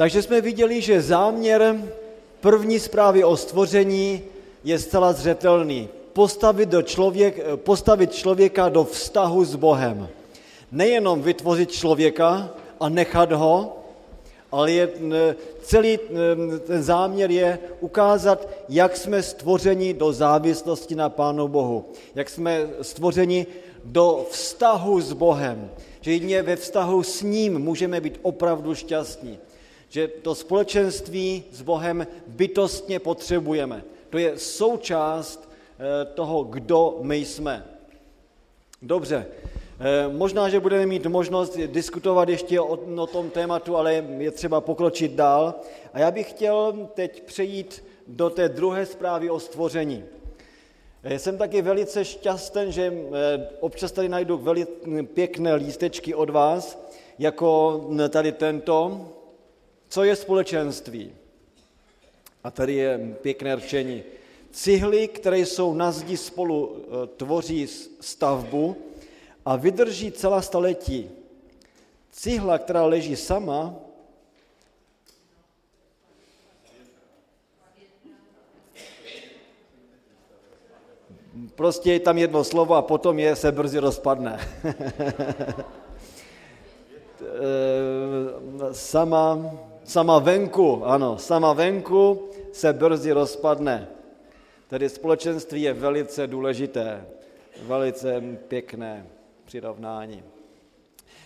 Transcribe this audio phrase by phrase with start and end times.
[0.00, 1.76] Takže jsme viděli, že záměr
[2.40, 4.22] první zprávy o stvoření
[4.64, 5.88] je zcela zřetelný.
[6.12, 10.08] Postavit, do člověk, postavit člověka do vztahu s Bohem.
[10.72, 12.50] Nejenom vytvořit člověka
[12.80, 13.76] a nechat ho,
[14.52, 14.88] ale je,
[15.62, 15.98] celý
[16.66, 23.46] ten záměr je ukázat, jak jsme stvořeni do závislosti na Pánu Bohu, jak jsme stvořeni
[23.84, 25.70] do vztahu s Bohem,
[26.00, 29.38] že jedině ve vztahu s ním můžeme být opravdu šťastní,
[29.90, 33.84] že to společenství s Bohem bytostně potřebujeme.
[34.10, 37.64] To je součást eh, toho, kdo my jsme.
[38.82, 39.26] Dobře,
[39.82, 44.60] Eh, možná, že budeme mít možnost diskutovat ještě o, o tom tématu, ale je třeba
[44.60, 45.54] pokročit dál.
[45.92, 50.04] A já bych chtěl teď přejít do té druhé zprávy o stvoření.
[51.02, 52.92] Eh, jsem taky velice šťastný, že
[53.60, 54.72] občas tady najdu velice
[55.14, 56.78] pěkné lístečky od vás,
[57.18, 59.08] jako tady tento.
[59.90, 61.12] Co je společenství?
[62.44, 64.02] A tady je pěkné řečení.
[64.50, 66.84] Cihly, které jsou na zdi spolu,
[67.16, 67.66] tvoří
[68.00, 68.76] stavbu,
[69.44, 71.10] a vydrží celá staletí.
[72.10, 73.74] Cihla, která leží sama,
[81.54, 84.40] prostě je tam jedno slovo a potom je se brzy rozpadne.
[88.72, 89.50] sama,
[89.90, 93.88] sama venku, ano, sama venku se brzy rozpadne.
[94.68, 97.06] Tedy společenství je velice důležité,
[97.62, 99.06] velice pěkné
[99.44, 100.22] přirovnání.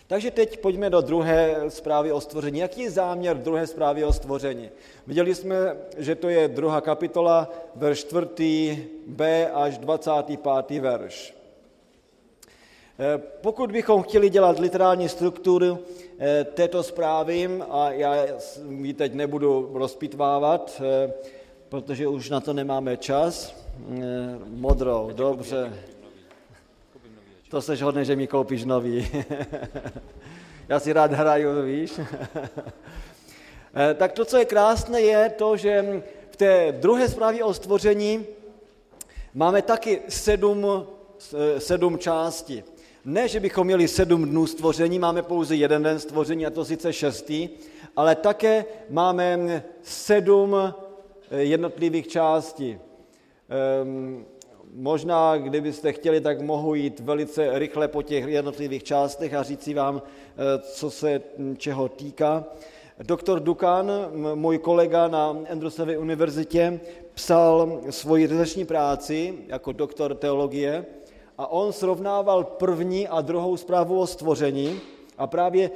[0.07, 2.59] Takže teď pojďme do druhé zprávy o stvoření.
[2.59, 4.71] Jaký je záměr druhé zprávy o stvoření?
[5.07, 5.57] Viděli jsme,
[5.97, 8.89] že to je druhá kapitola, verš 4.
[9.07, 10.81] b až 25.
[10.81, 11.44] verš.
[12.99, 15.79] Eh, pokud bychom chtěli dělat literární strukturu
[16.19, 18.27] eh, této zprávy, a já
[18.79, 21.13] ji teď nebudu rozpitvávat, eh,
[21.69, 23.55] protože už na to nemáme čas,
[24.47, 25.73] modrou, dobře,
[27.49, 29.09] to seš hodný, že mi koupíš nový.
[30.69, 32.01] Já si rád hraju, víš.
[33.95, 38.27] Tak to, co je krásné, je to, že v té druhé zprávě o stvoření
[39.35, 40.87] máme taky sedm,
[41.59, 42.65] sedm částí.
[43.05, 46.93] Ne, že bychom měli sedm dnů stvoření, máme pouze jeden den stvoření, a to sice
[46.93, 47.49] šestý,
[47.97, 50.73] ale také máme sedm eh,
[51.43, 52.79] jednotlivých částí.
[53.49, 54.25] Ehm,
[54.77, 60.03] Možná, kdybyste chtěli, tak mohu jít velice rychle po těch jednotlivých částech a říci vám,
[60.03, 61.21] eh, co se
[61.57, 62.45] čeho týká.
[63.03, 63.93] Doktor Dukan,
[64.35, 66.81] můj kolega na Andrewsově univerzitě,
[67.15, 70.85] psal svoji rezeční práci jako doktor teologie
[71.39, 74.81] a on srovnával první a druhou zprávu o stvoření
[75.19, 75.71] a právě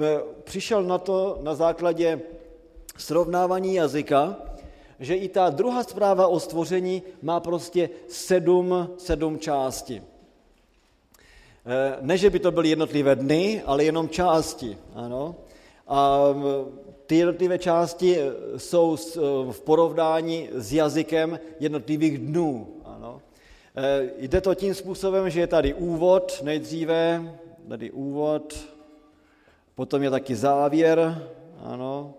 [0.00, 2.20] eh, přišel na to na základě
[2.96, 4.36] srovnávání jazyka,
[5.00, 10.02] že i ta druhá zpráva o stvoření má prostě sedm, sedm částí.
[11.66, 14.78] Eh, ne, že by to byly jednotlivé dny, ale jenom části.
[14.94, 15.34] Ano.
[15.88, 16.20] A
[17.06, 18.96] ty jednotlivé části eh, jsou
[19.50, 22.66] v porovnání s jazykem jednotlivých dnů.
[23.78, 24.10] Ano.
[24.18, 27.34] Jde to tím způsobem, že je tady úvod nejdříve,
[27.68, 28.68] tady úvod,
[29.74, 31.28] potom je taky závěr,
[31.62, 32.14] ano,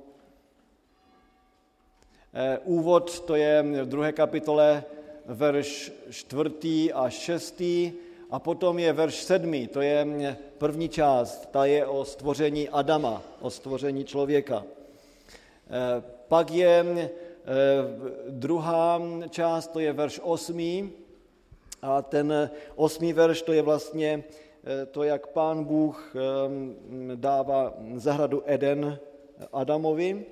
[2.34, 4.84] Eh, úvod to je v druhé kapitole
[5.26, 7.92] verš čtvrtý a šestý
[8.30, 10.06] a potom je verš sedmý, to je
[10.58, 14.64] první část, ta je o stvoření Adama, o stvoření člověka.
[14.64, 17.10] Eh, pak je eh,
[18.30, 20.92] druhá část, to je verš osmý
[21.82, 24.24] a ten osmý verš to je vlastně
[24.92, 26.14] to, jak pán Bůh
[27.16, 29.00] dává zahradu Eden
[29.54, 30.26] Adamovi,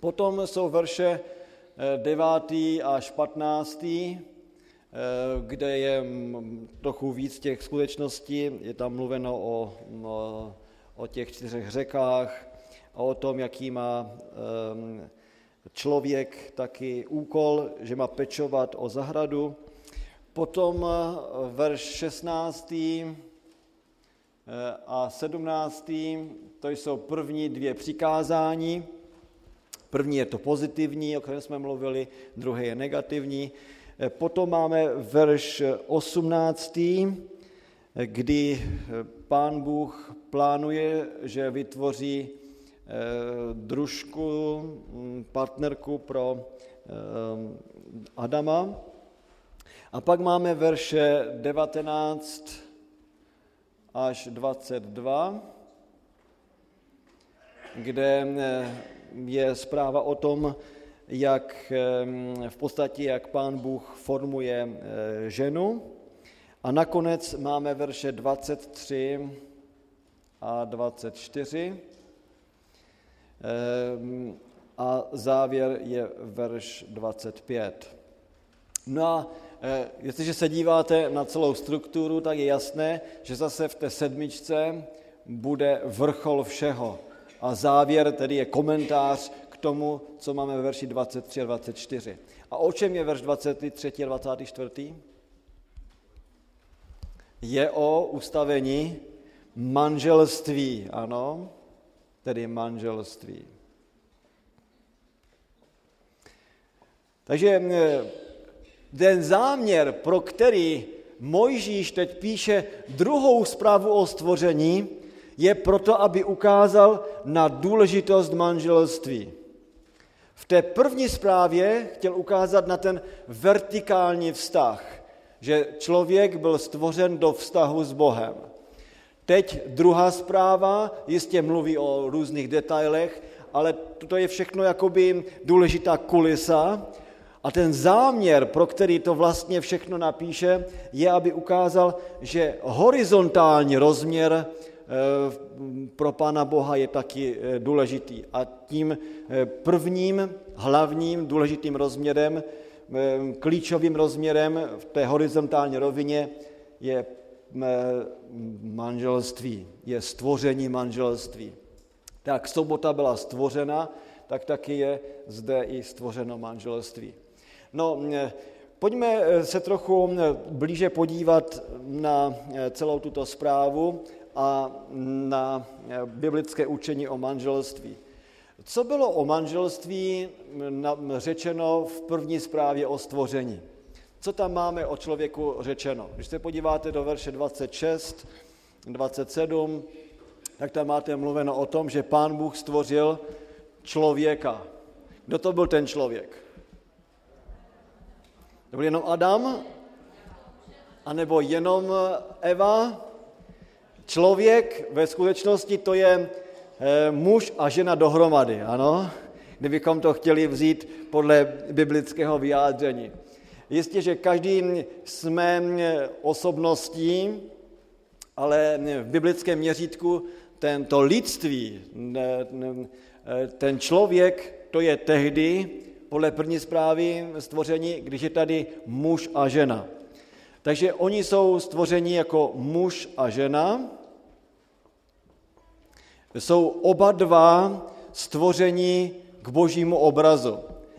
[0.00, 1.20] Potom jsou verše
[1.96, 2.52] 9.
[2.52, 4.18] Eh, až 15., eh,
[5.46, 6.04] kde je
[6.80, 8.50] trochu víc těch skutečností.
[8.60, 9.72] Je tam mluveno o,
[10.02, 10.54] o,
[10.96, 12.46] o těch čtyřech řekách
[12.94, 15.10] a o tom, jaký má ehm,
[15.72, 19.56] člověk taky úkol, že má pečovat o zahradu.
[20.40, 20.88] Potom eh,
[21.52, 22.72] verš 16.
[24.86, 25.90] a 17.
[26.60, 28.84] to jsou první dvě přikázání,
[29.90, 33.52] První je to pozitivní, o kterém jsme mluvili, druhý je negativní.
[33.98, 36.78] Eh, potom máme verš 18.,
[37.94, 42.90] kdy eh, pán Bůh plánuje, že vytvoří eh,
[43.52, 46.48] družku, hm, partnerku pro
[48.16, 48.80] Adama.
[49.92, 52.54] A pak máme verše 19
[53.94, 55.42] až 22,
[57.76, 58.26] kde
[59.24, 60.56] je zpráva o tom,
[61.08, 61.72] jak
[62.48, 64.68] v podstatě, jak pán Bůh formuje
[65.26, 65.82] ženu.
[66.62, 69.30] A nakonec máme verše 23
[70.40, 71.80] a 24.
[74.78, 77.96] A závěr je verš 25.
[78.86, 79.26] No a
[79.98, 84.84] jestliže se díváte na celou strukturu, tak je jasné, že zase v té sedmičce
[85.26, 86.98] bude vrchol všeho.
[87.40, 92.18] A závěr tedy je komentář k tomu, co máme ve verši 23 a 24.
[92.50, 94.94] A o čem je verš 23 a 24?
[97.42, 98.96] Je o ustavení
[99.56, 101.52] manželství, ano,
[102.22, 103.44] tedy manželství.
[107.24, 107.60] Takže
[108.98, 110.84] ten záměr, pro který
[111.20, 114.88] Mojžíš teď píše druhou zprávu o stvoření,
[115.38, 119.32] je proto, aby ukázal na důležitost manželství.
[120.34, 124.84] V té první zprávě chtěl ukázat na ten vertikální vztah,
[125.40, 128.34] že člověk byl stvořen do vztahu s Bohem.
[129.24, 133.22] Teď druhá zpráva jistě mluví o různých detailech,
[133.52, 133.72] ale
[134.08, 136.86] to je všechno jakoby důležitá kulisa,
[137.42, 144.46] a ten záměr, pro který to vlastně všechno napíše, je, aby ukázal, že horizontální rozměr
[144.46, 144.86] eh,
[145.96, 148.24] pro Pána Boha je taky eh, důležitý.
[148.32, 148.98] A tím
[149.28, 152.42] eh, prvním hlavním důležitým rozměrem,
[153.38, 156.28] klíčovým rozměrem v té horizontální rovině
[156.80, 157.06] je
[158.62, 161.52] manželství, je stvoření manželství.
[162.22, 163.92] Tak sobota byla stvořena,
[164.26, 167.14] tak taky je zde i stvořeno manželství.
[167.72, 168.32] No, eh,
[168.78, 172.34] pojďme eh, se trochu eh, blíže podívat na
[172.70, 174.70] celou tuto zprávu a
[175.28, 175.66] na
[176.04, 177.96] biblické učení o manželství.
[178.64, 180.28] Co bylo o manželství
[181.16, 183.60] řečeno v první zprávě o stvoření?
[184.20, 186.10] Co tam máme o člověku řečeno?
[186.14, 188.28] Když se podíváte do verše 26,
[188.86, 189.82] 27,
[190.58, 193.18] tak tam máte mluveno o tom, že pán Bůh stvořil
[193.82, 194.62] člověka.
[195.26, 196.39] Kdo to byl ten člověk?
[198.70, 199.64] Byl jenom Adam?
[201.06, 201.92] A nebo jenom
[202.40, 203.06] Eva?
[204.06, 206.30] Člověk ve skutečnosti to je
[206.80, 209.10] eh, muž a žena dohromady, ano?
[209.58, 213.12] Kdybychom to chtěli vzít podle biblického vyjádření.
[213.70, 217.42] Jistě, že každý jsme eh, osobností,
[218.36, 220.24] ale v biblickém měřítku
[220.58, 221.80] tento lidství,
[222.16, 225.70] eh, ten člověk, to je tehdy,
[226.10, 229.86] podle první zprávy stvoření, když je tady muž a žena.
[230.62, 233.80] Takže oni jsou stvoření jako muž a žena.
[236.34, 240.58] Jsou oba dva stvoření k božímu obrazu.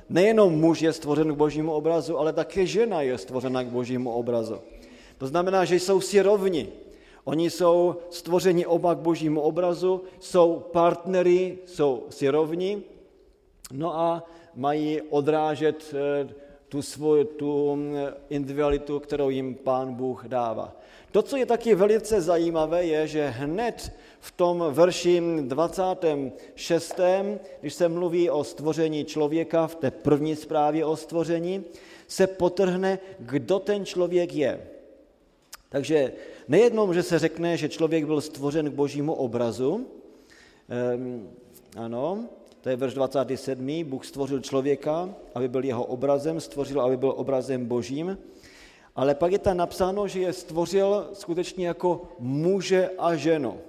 [0.10, 4.60] Nejenom muž je stvořen k božímu obrazu, ale také žena je stvořena k božímu obrazu.
[5.18, 6.68] To znamená, že jsou si rovni.
[7.24, 12.82] Oni jsou stvořeni oba k božímu obrazu, jsou partnery, jsou si rovni.
[13.72, 14.24] No a
[14.56, 16.28] mají odrážet eh,
[16.70, 17.96] tu svou tu mm,
[18.30, 20.78] individualitu, kterou jim pán Bůh dává.
[21.12, 27.00] To, co je taky velice zajímavé, je, že hned v tom verši 26.,
[27.62, 31.64] když se mluví o stvoření člověka, v té první zprávě o stvoření,
[32.08, 34.68] se potrhne, kdo ten člověk je.
[35.70, 36.14] Takže
[36.48, 39.88] nejednou, že se řekne, že člověk byl stvořen k božímu obrazu,
[40.96, 41.30] um,
[41.76, 42.30] ano,
[42.62, 43.84] to je verš 27.
[43.84, 48.18] Bůh stvořil člověka, aby byl jeho obrazem, stvořil, aby byl obrazem božím.
[48.96, 53.60] Ale pak je tam napsáno, že je stvořil skutečně jako muže a ženu.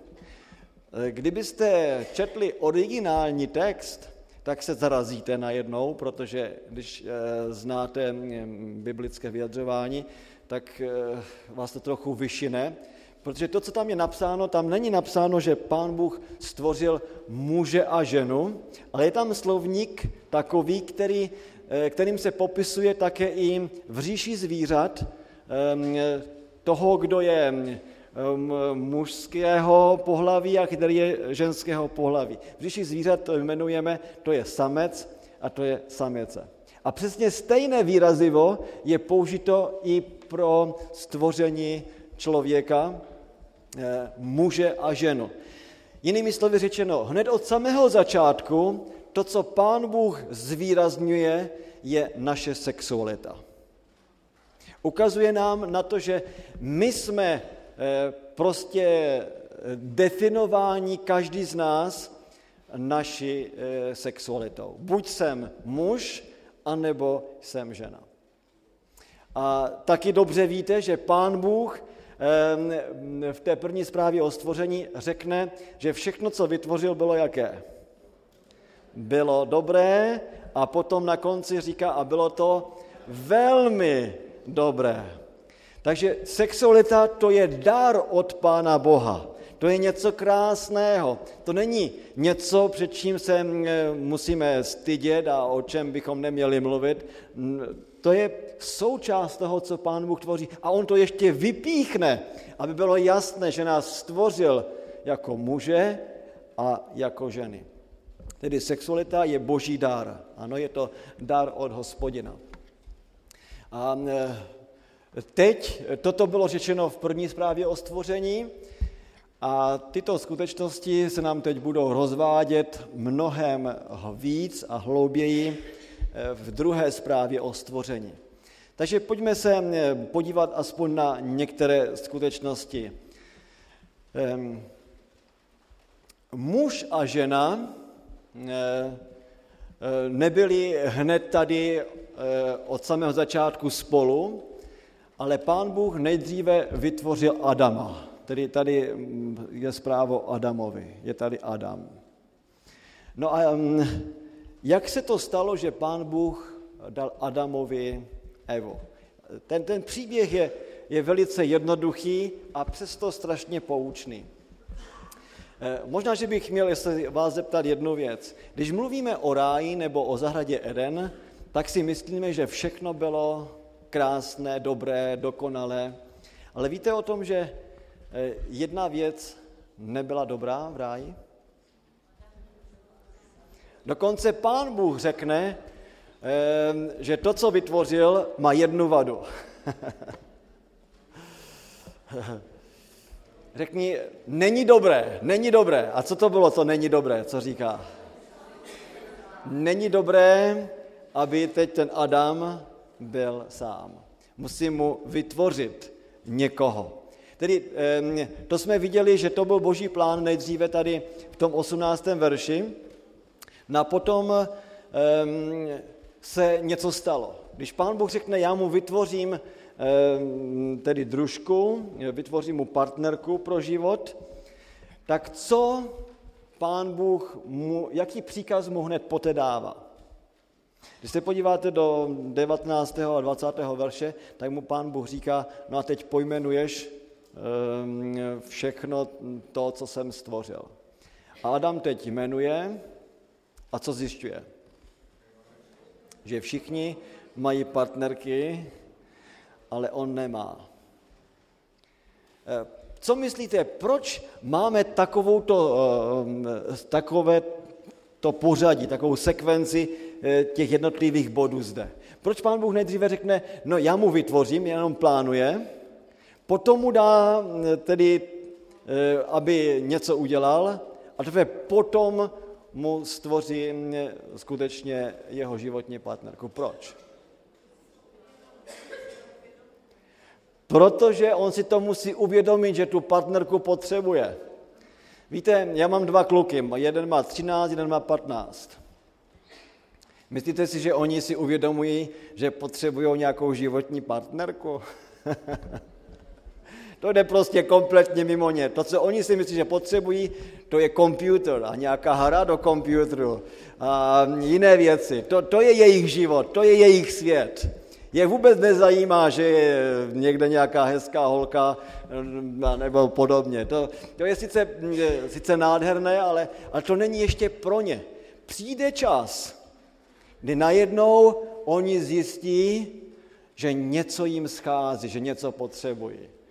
[1.10, 4.08] Kdybyste četli originální text,
[4.42, 8.14] tak se zarazíte najednou, protože když eh, znáte
[8.74, 10.04] biblické vyjadřování,
[10.46, 12.76] tak eh, vás to trochu vyšine,
[13.22, 18.02] Protože to, co tam je napsáno, tam není napsáno, že pán Bůh stvořil muže a
[18.02, 18.60] ženu,
[18.92, 21.30] ale je tam slovník takový, který,
[21.68, 25.04] eh, kterým se popisuje také i v říši zvířat
[25.48, 25.96] ehm,
[26.64, 27.80] toho, kdo je ehm,
[28.74, 32.38] mužského pohlaví a který je ženského pohlaví.
[32.58, 35.08] V říši zvířat to jmenujeme, to je samec
[35.40, 36.48] a to je samice.
[36.84, 41.82] A přesně stejné výrazivo je použito i pro stvoření
[42.16, 43.00] člověka,
[44.16, 45.30] muže a ženu.
[46.02, 51.50] Jinými slovy řečeno, hned od samého začátku to, co pán Bůh zvýrazňuje,
[51.82, 53.38] je naše sexualita.
[54.82, 56.22] Ukazuje nám na to, že
[56.60, 58.86] my jsme eh, prostě
[59.74, 62.12] definováni, každý z nás,
[62.76, 63.46] naší
[63.92, 64.76] sexualitou.
[64.78, 66.24] Buď jsem muž,
[66.64, 68.00] anebo jsem žena.
[69.34, 71.84] A taky dobře víte, že Pán Bůh
[73.32, 77.62] v té první zprávě o stvoření řekne, že všechno, co vytvořil, bylo jaké?
[78.94, 80.20] Bylo dobré
[80.54, 82.72] a potom na konci říká, a bylo to
[83.08, 84.14] velmi
[84.46, 85.06] dobré.
[85.82, 89.26] Takže sexualita to je dar od Pána Boha.
[89.58, 91.18] To je něco krásného.
[91.44, 93.46] To není něco, před čím se
[93.94, 97.06] musíme stydět a o čem bychom neměli mluvit.
[98.02, 100.48] To je součást toho, co Pán Bůh tvoří.
[100.62, 102.22] A on to ještě vypíchne,
[102.58, 104.66] aby bylo jasné, že nás stvořil
[105.04, 105.98] jako muže
[106.58, 107.64] a jako ženy.
[108.38, 110.20] Tedy sexualita je boží dar.
[110.36, 112.36] Ano, je to dar od hospodina.
[113.72, 114.36] A e,
[115.34, 118.46] teď toto bylo řečeno v první zprávě o stvoření
[119.40, 123.76] a tyto skutečnosti se nám teď budou rozvádět mnohem
[124.14, 125.58] víc a hlouběji
[126.34, 128.12] v druhé zprávě o stvoření.
[128.76, 132.92] Takže pojďme se e, podívat aspoň na některé skutečnosti.
[136.32, 137.74] Muž a žena
[140.08, 141.82] nebyli hned tady
[142.66, 144.42] od samého začátku spolu,
[145.18, 148.08] ale pán Bůh nejdříve vytvořil Adama.
[148.24, 151.88] Tedy tady mm, je zprávo Adamovi, je tady Adam.
[153.16, 153.86] No a mm,
[154.62, 158.06] jak se to stalo, že pán Bůh dal Adamovi
[158.46, 158.80] Evo?
[159.46, 160.50] Ten, ten příběh je,
[160.88, 164.26] je velice jednoduchý a přesto strašně poučný.
[165.60, 168.36] Eh, možná, že bych měl se vás zeptat jednu věc.
[168.54, 171.12] Když mluvíme o ráji nebo o zahradě Eden,
[171.52, 173.48] tak si myslíme, že všechno bylo
[173.90, 175.96] krásné, dobré, dokonalé.
[176.54, 177.36] Ale víte o tom, že
[178.12, 179.36] eh, jedna věc
[179.78, 181.14] nebyla dobrá v ráji?
[183.86, 185.58] Dokonce pán Bůh řekne,
[186.22, 189.20] eh, že to, co vytvořil, má jednu vadu.
[193.54, 195.90] Řekni, není dobré, není dobré.
[195.94, 197.86] A co to bylo, co není dobré, co říká?
[199.46, 200.68] Není dobré,
[201.14, 202.62] aby teď ten Adam
[203.00, 203.92] byl sám.
[204.36, 205.92] Musí mu vytvořit
[206.26, 206.98] někoho.
[207.36, 207.64] Tedy
[208.48, 212.06] to jsme viděli, že to byl boží plán nejdříve tady v tom 18.
[212.06, 212.64] verši.
[213.72, 214.48] No a potom
[216.20, 217.34] se něco stalo.
[217.54, 219.40] Když pán Bůh řekne, já mu vytvořím
[220.82, 224.16] tedy družku, vytvořím mu partnerku pro život,
[225.06, 225.84] tak co
[226.58, 229.92] pán Bůh, mu, jaký příkaz mu hned poté dává?
[231.00, 232.98] Když se podíváte do 19.
[232.98, 233.46] a 20.
[233.74, 236.90] verše, tak mu pán Bůh říká, no a teď pojmenuješ
[238.48, 239.08] všechno
[239.52, 240.62] to, co jsem stvořil.
[241.42, 242.80] A Adam teď jmenuje
[243.72, 244.44] a co zjišťuje?
[246.24, 246.96] Že všichni
[247.36, 248.66] mají partnerky,
[249.70, 250.68] ale on nemá.
[252.46, 252.66] Eh,
[253.00, 255.56] co myslíte, proč máme takovouto,
[256.72, 257.42] eh, takové
[258.20, 259.88] to pořadí, takovou sekvenci
[260.22, 261.90] eh, těch jednotlivých bodů zde?
[262.22, 265.60] Proč pán Bůh nejdříve řekne, no já mu vytvořím, jenom plánuje,
[266.46, 267.42] potom mu dá
[267.84, 268.20] tedy,
[269.26, 270.80] aby něco udělal
[271.18, 272.30] a teprve potom
[272.74, 273.72] mu stvoří
[274.36, 276.48] skutečně jeho životní partnerku.
[276.48, 276.96] Proč?
[280.66, 284.36] Protože on si to musí uvědomit, že tu partnerku potřebuje.
[285.30, 288.70] Víte, já mám dva kluky, jeden má 13, jeden má 15.
[290.30, 294.82] Myslíte si, že oni si uvědomují, že potřebují nějakou životní partnerku?
[297.02, 298.68] to jde prostě kompletně mimo ně.
[298.68, 300.30] To, co oni si myslí, že potřebují,
[300.68, 303.42] to je počítač a nějaká hra do počítaču
[303.80, 305.24] a jiné věci.
[305.28, 307.68] To, to je jejich život, to je jejich svět
[308.12, 311.76] je vůbec nezajímá, že je někde nějaká hezká holka
[312.10, 313.64] eh, nebo podobně.
[313.64, 314.68] To, to je sice,
[315.28, 318.02] sice nádherné, ale, ale to není ještě pro ně.
[318.46, 319.56] Přijde čas,
[320.40, 322.86] kdy najednou oni zjistí,
[323.54, 326.41] že něco jim schází, že něco potřebují.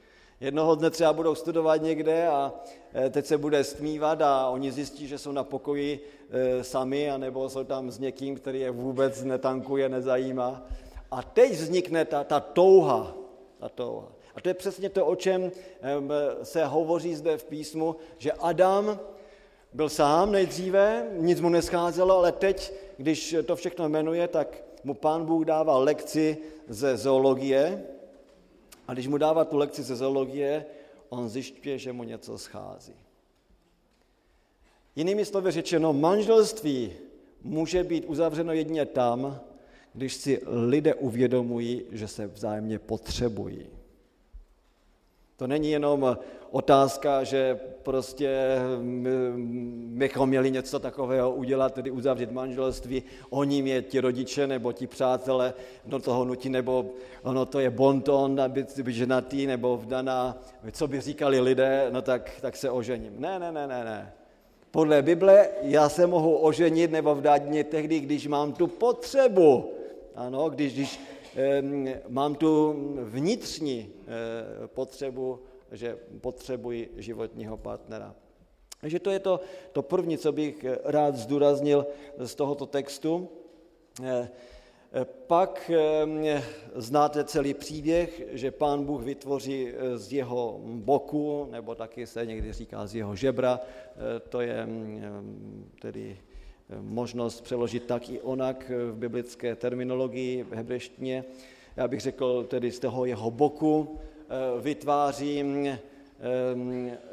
[0.41, 2.53] Jednoho dne třeba budou studovat někde a
[2.93, 7.49] eh, teď se bude stmívat a oni zjistí, že jsou na pokoji eh, sami, anebo
[7.49, 10.65] jsou tam s někým, který je vůbec netankuje, nezajímá.
[11.11, 13.15] A teď vznikne ta, ta touha,
[13.59, 14.07] ta touha.
[14.35, 15.51] A to je přesně to, o čem
[16.43, 18.99] se hovoří zde v písmu, že Adam
[19.73, 25.25] byl sám nejdříve, nic mu nescházelo, ale teď, když to všechno jmenuje, tak mu pán
[25.25, 27.83] Bůh dává lekci ze zoologie
[28.87, 30.65] a když mu dává tu lekci ze zoologie,
[31.09, 32.95] on zjišťuje, že mu něco schází.
[34.95, 36.93] Jinými slovy řečeno, manželství
[37.41, 39.39] může být uzavřeno jedině tam,
[39.93, 43.80] když si lidé uvědomují, že se vzájemně potřebují.
[45.41, 46.17] To není jenom
[46.51, 48.57] otázka, že prostě
[49.73, 55.53] bychom měli něco takového udělat, tedy uzavřít manželství, oni mě ti rodiče nebo ti přátelé
[55.85, 56.85] do toho nutí, nebo
[57.23, 60.37] ono to je bonton, aby být ženatý nebo vdaná,
[60.71, 63.13] co by říkali lidé, no tak, tak se ožením.
[63.17, 64.13] Ne, ne, ne, ne, ne.
[64.71, 69.73] Podle Bible já se mohu oženit nebo vdát mě tehdy, když mám tu potřebu.
[70.15, 70.99] Ano, když, když
[72.07, 75.39] mám tu vnitřní eh, potřebu,
[75.71, 78.15] že potřebuji životního partnera.
[78.81, 79.39] Takže to je to,
[79.71, 83.29] to první, co bych rád zdůraznil z tohoto textu.
[84.93, 86.43] Eh, pak eh,
[86.75, 92.53] znáte celý příběh, že pán Bůh vytvoří eh, z jeho boku, nebo taky se někdy
[92.53, 93.59] říká z jeho žebra,
[94.29, 96.17] to je mm, tedy
[96.81, 101.23] možnost přeložit tak i onak v biblické terminologii, v hebrejštině.
[101.75, 103.99] Já bych řekl tedy z toho jeho boku
[104.61, 105.77] vytváří mm,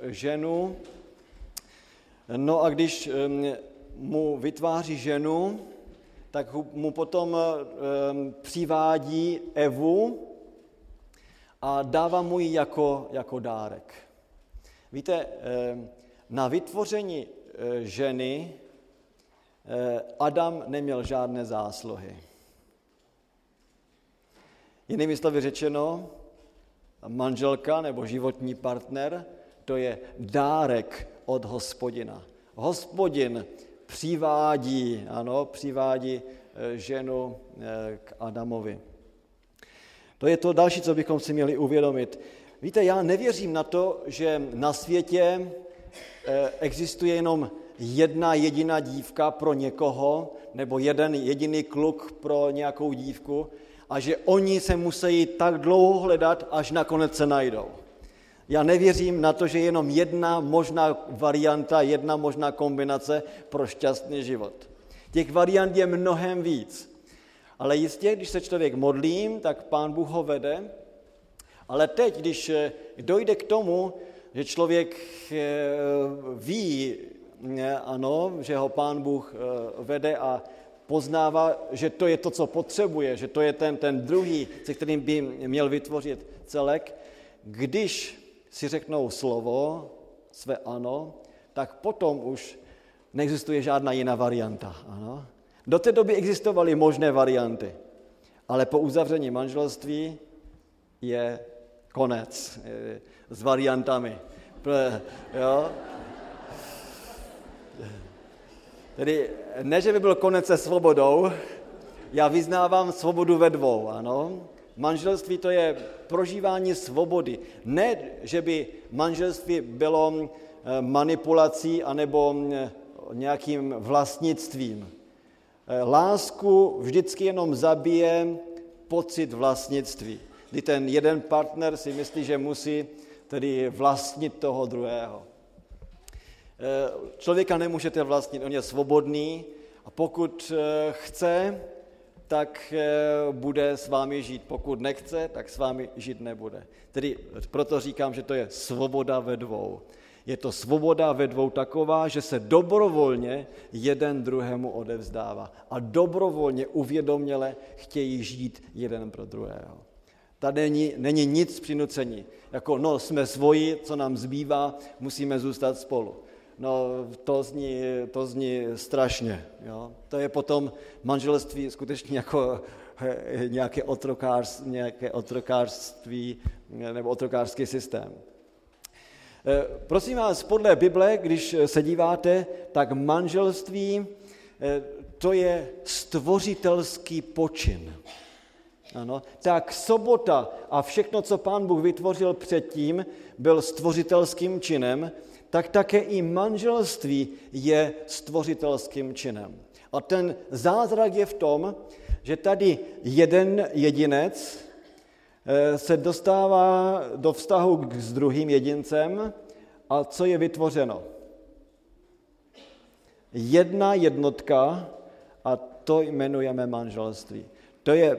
[0.02, 0.76] ženu.
[2.36, 3.10] No a když
[3.96, 5.60] mu vytváří ženu,
[6.30, 7.36] tak mu potom
[8.42, 10.28] přivádí Evu
[11.62, 13.94] a dává mu ji jako, jako dárek.
[14.92, 15.26] Víte,
[16.30, 17.26] na vytvoření
[17.80, 18.52] ženy
[20.18, 22.16] Adam neměl žádné zásluhy.
[24.88, 26.10] Jinými slovy řečeno,
[27.08, 29.24] manželka nebo životní partner,
[29.64, 32.22] to je dárek od hospodina.
[32.54, 33.44] Hospodin
[33.86, 38.80] přivádí, ano, přivádí eh, ženu eh, k Adamovi.
[40.18, 42.20] To je to další, co bychom si měli uvědomit.
[42.62, 45.52] Víte, já nevěřím na to, že na světě
[46.26, 53.46] eh, existuje jenom jedna jediná dívka pro někoho, nebo jeden jediný kluk pro nějakou dívku
[53.90, 57.66] a že oni se musí tak dlouho hledat, až nakonec se najdou.
[58.48, 64.22] Já nevěřím na to, že je jenom jedna možná varianta, jedna možná kombinace pro šťastný
[64.22, 64.70] život.
[65.12, 66.98] Těch variant je mnohem víc.
[67.58, 70.70] Ale jistě, když se člověk modlí, tak pán Bůh ho vede.
[71.68, 73.94] Ale teď, když eh, dojde k tomu,
[74.34, 74.96] že člověk
[75.32, 75.36] eh,
[76.36, 76.96] ví,
[77.84, 79.34] ano, že ho pán Bůh
[79.78, 80.42] vede a
[80.86, 85.00] poznává, že to je to, co potřebuje, že to je ten, ten druhý, se kterým
[85.00, 86.94] by měl vytvořit celek,
[87.44, 88.18] když
[88.50, 89.90] si řeknou slovo,
[90.32, 91.14] své ano,
[91.52, 92.58] tak potom už
[93.14, 94.76] neexistuje žádná jiná varianta.
[94.88, 95.26] Ano?
[95.66, 97.74] Do té doby existovaly možné varianty,
[98.48, 100.18] ale po uzavření manželství
[101.00, 101.40] je
[101.92, 102.60] konec
[103.30, 104.18] s variantami.
[105.34, 105.70] Jo?
[108.98, 109.30] Tedy
[109.62, 111.30] ne, že by byl konec se svobodou,
[112.12, 114.42] já vyznávám svobodu ve dvou, ano.
[114.76, 117.38] Manželství to je prožívání svobody.
[117.64, 122.70] Ne, že by manželství bylo eh, manipulací anebo eh,
[123.12, 124.90] nějakým vlastnictvím.
[125.66, 128.36] Eh, lásku vždycky jenom zabije
[128.88, 132.86] pocit vlastnictví, kdy ten jeden partner si myslí, že musí
[133.28, 135.27] tedy vlastnit toho druhého.
[137.18, 139.44] Člověka nemůžete vlastnit, on je svobodný
[139.84, 140.52] a pokud
[140.90, 141.60] chce,
[142.28, 144.42] tak eh, bude s vámi žít.
[144.46, 146.66] Pokud nechce, tak s vámi žít nebude.
[146.92, 147.16] Tedy
[147.50, 149.80] proto říkám, že to je svoboda ve dvou.
[150.26, 157.56] Je to svoboda ve dvou taková, že se dobrovolně jeden druhému odevzdává a dobrovolně, uvědoměle
[157.76, 159.78] chtějí žít jeden pro druhého.
[160.38, 162.24] Tady není, není nic přinucení.
[162.52, 166.16] Jako, no, jsme svoji, co nám zbývá, musíme zůstat spolu.
[166.58, 166.88] No,
[167.24, 169.46] to zní, to zní strašně.
[169.66, 169.92] Jo?
[170.08, 170.72] To je potom
[171.04, 172.60] manželství skutečně jako
[173.48, 176.38] nějaké, otrokář, nějaké otrokářství
[176.70, 178.12] nebo otrokářský systém.
[179.46, 184.06] Eh, prosím vás, podle Bible, když se díváte, tak manželství
[184.60, 184.82] eh,
[185.18, 187.94] to je stvořitelský počin.
[188.94, 189.22] Ano.
[189.42, 193.06] Tak sobota a všechno, co pán Bůh vytvořil předtím,
[193.38, 195.10] byl stvořitelským činem,
[195.50, 199.56] tak také i manželství je stvořitelským činem.
[199.92, 201.74] A ten zázrak je v tom,
[202.22, 204.64] že tady jeden jedinec
[205.46, 209.32] eh, se dostává do vztahu s druhým jedincem
[209.90, 211.02] a co je vytvořeno?
[213.32, 214.88] Jedna jednotka
[215.44, 217.46] a to jmenujeme manželství.
[217.82, 218.18] To je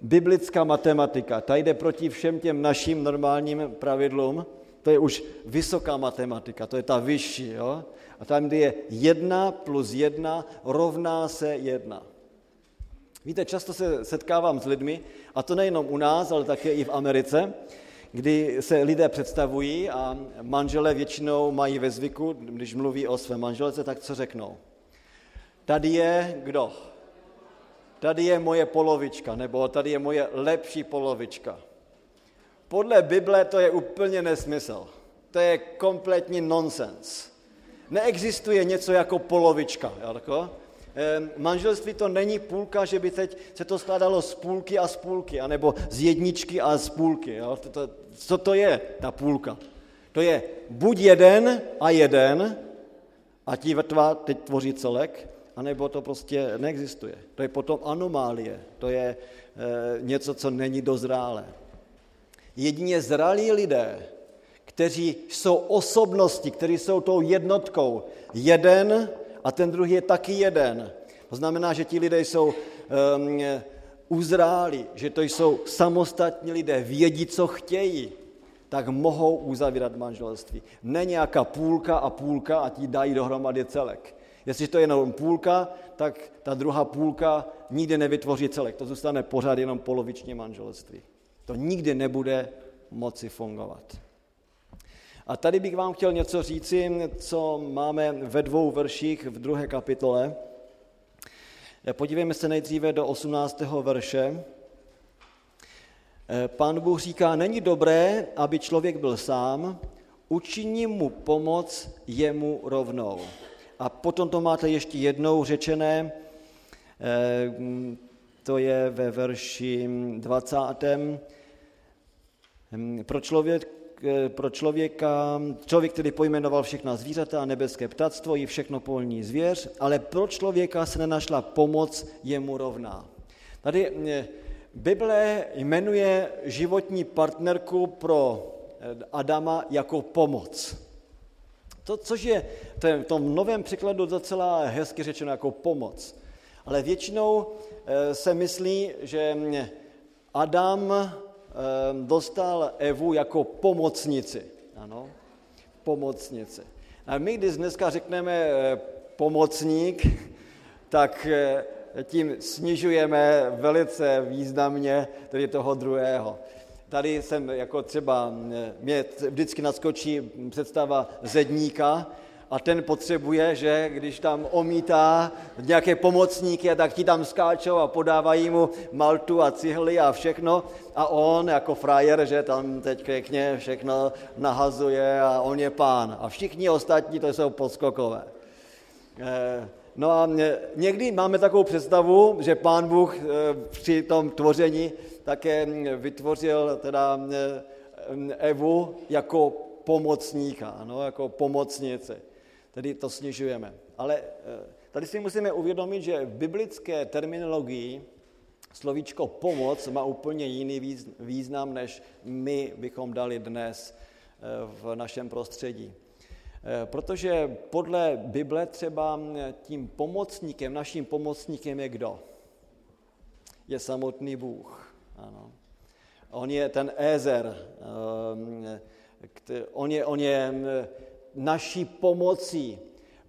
[0.00, 1.40] biblická matematika.
[1.40, 4.46] Ta jde proti všem těm našim normálním pravidlům,
[4.86, 7.58] to je už vysoká matematika, to je ta vyšší.
[7.58, 7.84] Jo?
[8.20, 12.06] A tam, kde je jedna plus jedna, rovná se jedna.
[13.24, 15.00] Víte, často se setkávám s lidmi,
[15.34, 17.54] a to nejenom u nás, ale také i v Americe,
[18.12, 23.84] kdy se lidé představují a manželé většinou mají ve zvyku, když mluví o své manželce,
[23.84, 24.56] tak co řeknou?
[25.64, 26.72] Tady je kdo?
[27.98, 31.58] Tady je moje polovička, nebo tady je moje lepší polovička.
[32.68, 34.86] Podle Bible to je úplně nesmysl.
[35.30, 37.28] To je kompletní nonsens.
[37.90, 39.92] Neexistuje něco jako polovička.
[40.00, 40.50] Jo,
[41.36, 45.40] manželství to není půlka, že by teď se to skládalo z půlky a z půlky,
[45.40, 47.34] anebo z jedničky a z půlky.
[47.34, 47.56] Jo?
[47.56, 49.56] To, to, co to je, ta půlka?
[50.12, 52.56] To je buď jeden a jeden,
[53.46, 57.14] a ti vrtva teď tvoří celek, anebo to prostě neexistuje.
[57.34, 59.16] To je potom anomálie, to je e,
[60.00, 61.44] něco, co není dozrálé.
[62.56, 64.06] Jedině zralí lidé,
[64.64, 68.02] kteří jsou osobnosti, kteří jsou tou jednotkou,
[68.34, 69.10] jeden
[69.44, 70.92] a ten druhý je taky jeden.
[71.28, 73.40] To znamená, že ti lidé jsou um,
[74.08, 78.12] uzráli, že to jsou samostatní lidé, vědí, co chtějí,
[78.68, 80.62] tak mohou uzavírat manželství.
[80.82, 84.16] Ne nějaká půlka a půlka a ti dají dohromady celek.
[84.46, 88.76] Jestli to je jenom půlka, tak ta druhá půlka nikdy nevytvoří celek.
[88.76, 91.02] To zůstane pořád jenom polovičně manželství.
[91.46, 92.48] To nikdy nebude
[92.90, 93.98] moci fungovat.
[95.26, 100.36] A tady bych vám chtěl něco říci, co máme ve dvou verších v druhé kapitole.
[101.92, 103.60] Podívejme se nejdříve do 18.
[103.82, 104.44] verše.
[106.46, 109.78] Pán Bůh říká, není dobré, aby člověk byl sám,
[110.28, 113.20] učiní mu pomoc jemu rovnou.
[113.78, 116.12] A potom to máte ještě jednou řečené,
[117.00, 117.96] eh,
[118.42, 120.58] to je ve verši 20.
[123.06, 123.68] Pro, člověk,
[124.04, 129.68] eh, pro člověka, člověk, který pojmenoval všechna zvířata a nebeské ptactvo i všechno polní zvěř,
[129.80, 133.08] ale pro člověka se nenašla pomoc jemu rovná.
[133.60, 134.28] Tady eh,
[134.74, 138.52] Bible jmenuje životní partnerku pro
[139.12, 140.76] Adama jako pomoc.
[141.86, 142.46] To, což je
[142.82, 146.18] v tom novém překladu docela hezky řečeno jako pomoc.
[146.66, 147.46] Ale většinou
[147.86, 149.36] eh, se myslí, že
[150.34, 151.25] Adam eh,
[151.92, 154.42] dostal Evu jako pomocnici.
[154.76, 155.10] Ano,
[155.82, 156.62] pomocnici.
[157.06, 158.80] A my, když dneska řekneme eh,
[159.16, 160.06] pomocník,
[160.88, 161.26] tak
[162.04, 166.38] tím snižujeme velice významně tedy toho druhého.
[166.88, 168.32] Tady jsem jako třeba,
[168.80, 172.06] mě vždycky naskočí představa zedníka,
[172.50, 178.50] a ten potřebuje, že když tam omítá nějaké pomocníky, tak ti tam skáčou a podávají
[178.50, 180.64] mu maltu a cihly a všechno
[180.96, 186.16] a on jako frajer, že tam teď pěkně všechno nahazuje a on je pán.
[186.20, 188.22] A všichni ostatní to jsou podskokové.
[189.18, 190.28] Eh, no a
[190.76, 193.24] někdy máme takovou představu, že pán Bůh eh,
[193.70, 194.92] při tom tvoření
[195.24, 197.62] také vytvořil teda eh,
[198.38, 199.52] Evu jako
[199.84, 202.25] pomocníka, no, jako pomocnice.
[202.76, 203.74] Tedy to snižujeme.
[203.98, 208.04] Ale eh, tady si musíme uvědomit, že v biblické terminologii
[208.72, 215.92] slovíčko pomoc má úplně jiný význam, než my bychom dali dnes eh, v našem prostředí.
[216.84, 219.20] Protože podle Bible třeba
[219.62, 222.18] tím pomocníkem, naším pomocníkem je kdo?
[223.68, 224.94] Je samotný Bůh.
[225.16, 225.52] Ano.
[226.30, 227.56] On je ten Ézer,
[229.72, 230.52] on je, on je
[231.36, 232.78] naší pomocí.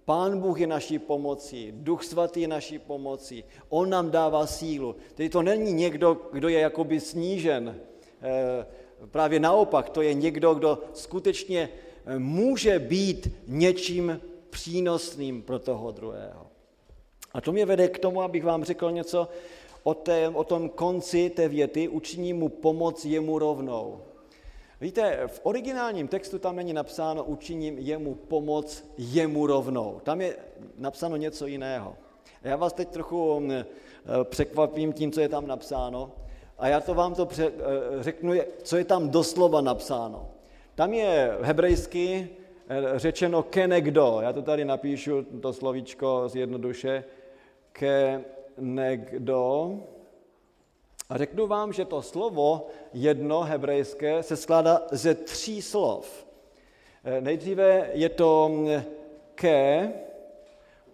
[0.04, 3.44] Pán Bůh je naší pomocí, Duch Svatý je naší pomocí.
[3.68, 4.96] On nám dává sílu.
[5.14, 7.80] Tedy to není někdo, kdo je jakoby snížen.
[8.22, 8.66] Eh,
[9.10, 11.68] právě naopak, to je někdo, kdo skutečně
[12.06, 16.46] eh, může být něčím přínosným pro toho druhého.
[17.32, 19.28] A to mě vede k tomu, abych vám řekl něco
[19.82, 24.00] o, té, o tom konci té věty, učiní mu pomoc jemu rovnou.
[24.80, 30.00] Víte, v originálním textu tam není napsáno učiním jemu pomoc jemu rovnou.
[30.02, 30.36] Tam je
[30.76, 31.96] napsáno něco jiného.
[32.42, 33.64] Já vás teď trochu mm, eh,
[34.24, 36.12] překvapím tím, co je tam napsáno.
[36.58, 40.28] A já to vám to pře- eh, řeknu, co je tam doslova napsáno.
[40.74, 42.28] Tam je hebrejsky
[42.68, 44.18] eh, řečeno kenegdo.
[44.22, 47.04] Já to tady napíšu, to slovíčko zjednoduše.
[47.72, 49.76] Kenegdo.
[51.08, 56.26] A řeknu vám, že to slovo jedno hebrejské se skládá ze tří slov.
[57.04, 58.68] Eh, nejdříve je to mm,
[59.34, 59.92] ke,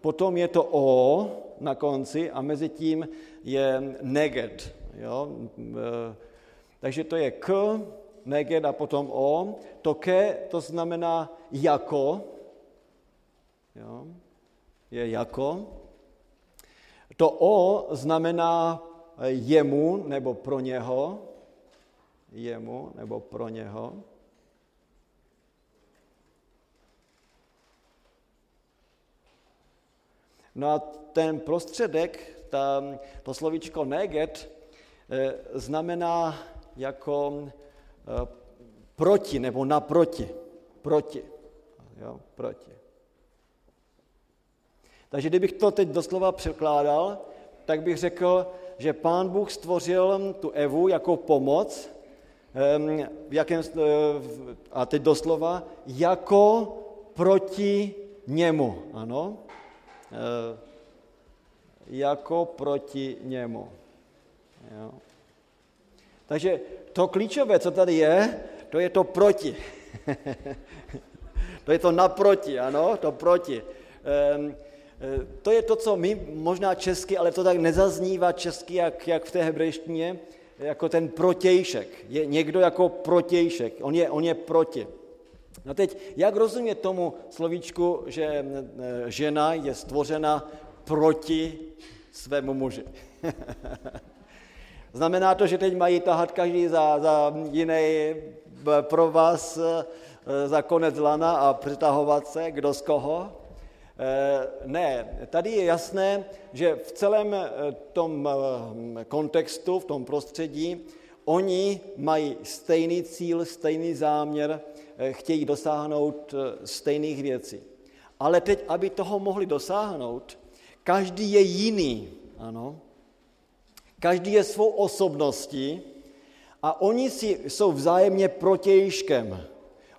[0.01, 3.09] potom je to o na konci a mezi tím
[3.45, 4.75] je neged.
[4.95, 5.29] Jo?
[5.59, 6.17] Eh,
[6.81, 7.81] takže to je k,
[8.25, 9.59] neged a potom o.
[9.83, 12.21] To ke, to znamená jako.
[13.77, 14.07] Jo?
[14.91, 15.67] Je jako.
[17.17, 18.83] To o znamená
[19.23, 21.29] jemu nebo pro něho.
[22.33, 23.93] Jemu nebo pro něho.
[30.55, 30.79] No a
[31.13, 32.83] ten prostředek, ta,
[33.23, 34.51] to slovíčko neget,
[35.11, 36.39] eh, znamená
[36.77, 38.27] jako eh,
[38.97, 40.29] proti nebo naproti.
[40.83, 41.25] Proti.
[42.01, 42.73] Jo, proti.
[45.09, 47.19] Takže kdybych to teď doslova překládal,
[47.65, 48.47] tak bych řekl,
[48.79, 51.91] že pán Bůh stvořil tu Evu jako pomoc,
[53.29, 53.81] v jakém, eh,
[54.73, 56.77] a teď doslova, jako
[57.15, 57.95] proti
[58.27, 58.83] němu.
[58.93, 59.37] Ano?
[60.13, 60.59] Eh,
[61.87, 63.69] jako proti němu.
[64.79, 64.91] Jo.
[66.27, 66.61] Takže
[66.93, 69.57] to klíčové, co tady je, to je to proti.
[71.65, 73.63] to je to naproti, ano, to proti.
[75.43, 79.31] To je to, co my možná česky, ale to tak nezaznívá česky, jak, jak v
[79.31, 80.19] té hebrejštině,
[80.59, 81.89] jako ten protějšek.
[82.09, 84.87] Je někdo jako protějšek, on je, on je proti.
[85.65, 88.45] No teď, jak rozumět tomu slovíčku, že e,
[89.07, 90.51] žena je stvořena
[90.85, 91.59] proti
[92.13, 92.85] svému muži?
[94.93, 98.15] Znamená to, že teď mají tahat každý za, za jiný
[98.81, 99.59] pro vás
[100.47, 103.33] za konec lana a přetahovat se, kdo z koho?
[103.99, 107.37] E, ne, tady je jasné, že v celém
[107.93, 108.29] tom
[109.09, 110.87] kontextu, v tom prostředí,
[111.25, 114.61] oni mají stejný cíl, stejný záměr,
[114.99, 117.61] Eh, chtějí dosáhnout eh, stejných věcí.
[118.21, 120.39] Ale teď, aby toho mohli dosáhnout,
[120.85, 122.81] každý je jiný, ano.
[124.01, 125.83] Každý je svou osobností
[126.63, 129.47] a oni si jsou vzájemně protějškem.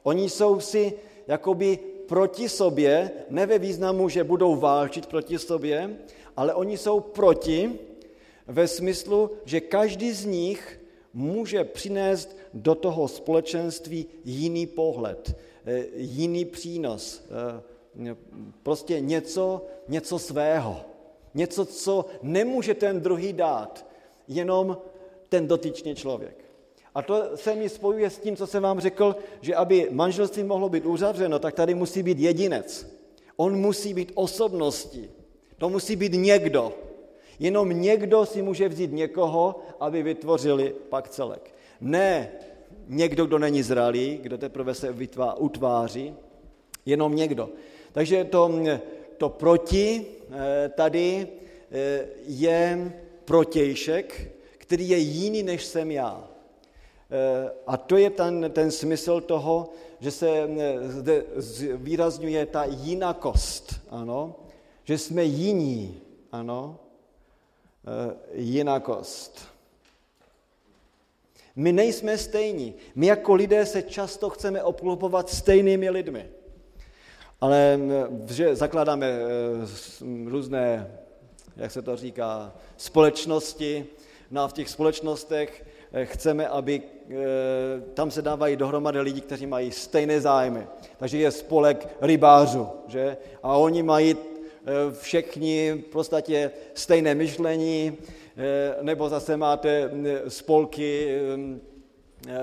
[0.03, 0.93] Oni jsou si
[1.27, 5.97] jakoby proti sobě, ne ve významu, že budou válčit proti sobě,
[6.37, 7.79] ale oni jsou proti
[8.47, 10.79] ve smyslu, že každý z nich
[11.13, 18.15] může přinést do toho společenství jiný pohled, eh, jiný přínos, eh,
[18.63, 20.81] prostě něco, něco svého.
[21.33, 23.85] Něco, co nemůže ten druhý dát,
[24.27, 24.77] jenom
[25.29, 26.44] ten dotyčný člověk.
[26.95, 30.69] A to se mi spojuje s tím, co jsem vám řekl, že aby manželství mohlo
[30.69, 32.95] být uzavřeno, tak tady musí být jedinec.
[33.35, 35.09] On musí být osobností.
[35.57, 36.73] To musí být někdo.
[37.39, 41.55] Jenom někdo si může vzít někoho, aby vytvořili pak celek.
[41.81, 42.31] Ne
[42.87, 46.15] někdo, kdo není zralý, kdo teprve se vytvá, utváří,
[46.85, 47.49] jenom někdo.
[47.91, 48.51] Takže to,
[49.17, 51.27] to proti eh, tady
[51.71, 52.91] eh, je
[53.25, 56.34] protějšek, který je jiný, než jsem já.
[57.11, 60.49] Eh, a to je ten, ten smysl toho, že se
[60.87, 61.23] zde
[61.75, 64.35] výrazňuje ta jinakost, ano?
[64.83, 66.79] že jsme jiní, ano?
[68.33, 69.47] jinakost.
[71.55, 72.73] My nejsme stejní.
[72.95, 76.29] My jako lidé se často chceme obklopovat stejnými lidmi.
[77.41, 77.79] Ale
[78.29, 79.19] že zakládáme
[80.25, 80.91] různé,
[81.55, 83.85] jak se to říká, společnosti,
[84.31, 85.65] no a v těch společnostech
[86.03, 87.15] chceme, aby e,
[87.93, 90.67] tam se dávají dohromady lidi, kteří mají stejné zájmy.
[90.97, 93.17] Takže je spolek rybářů, že?
[93.43, 94.15] A oni mají
[94.91, 97.97] všichni v podstatě stejné myšlení,
[98.37, 99.91] Eh, nebo zase máte
[100.27, 101.19] spolky
[102.27, 102.33] eh,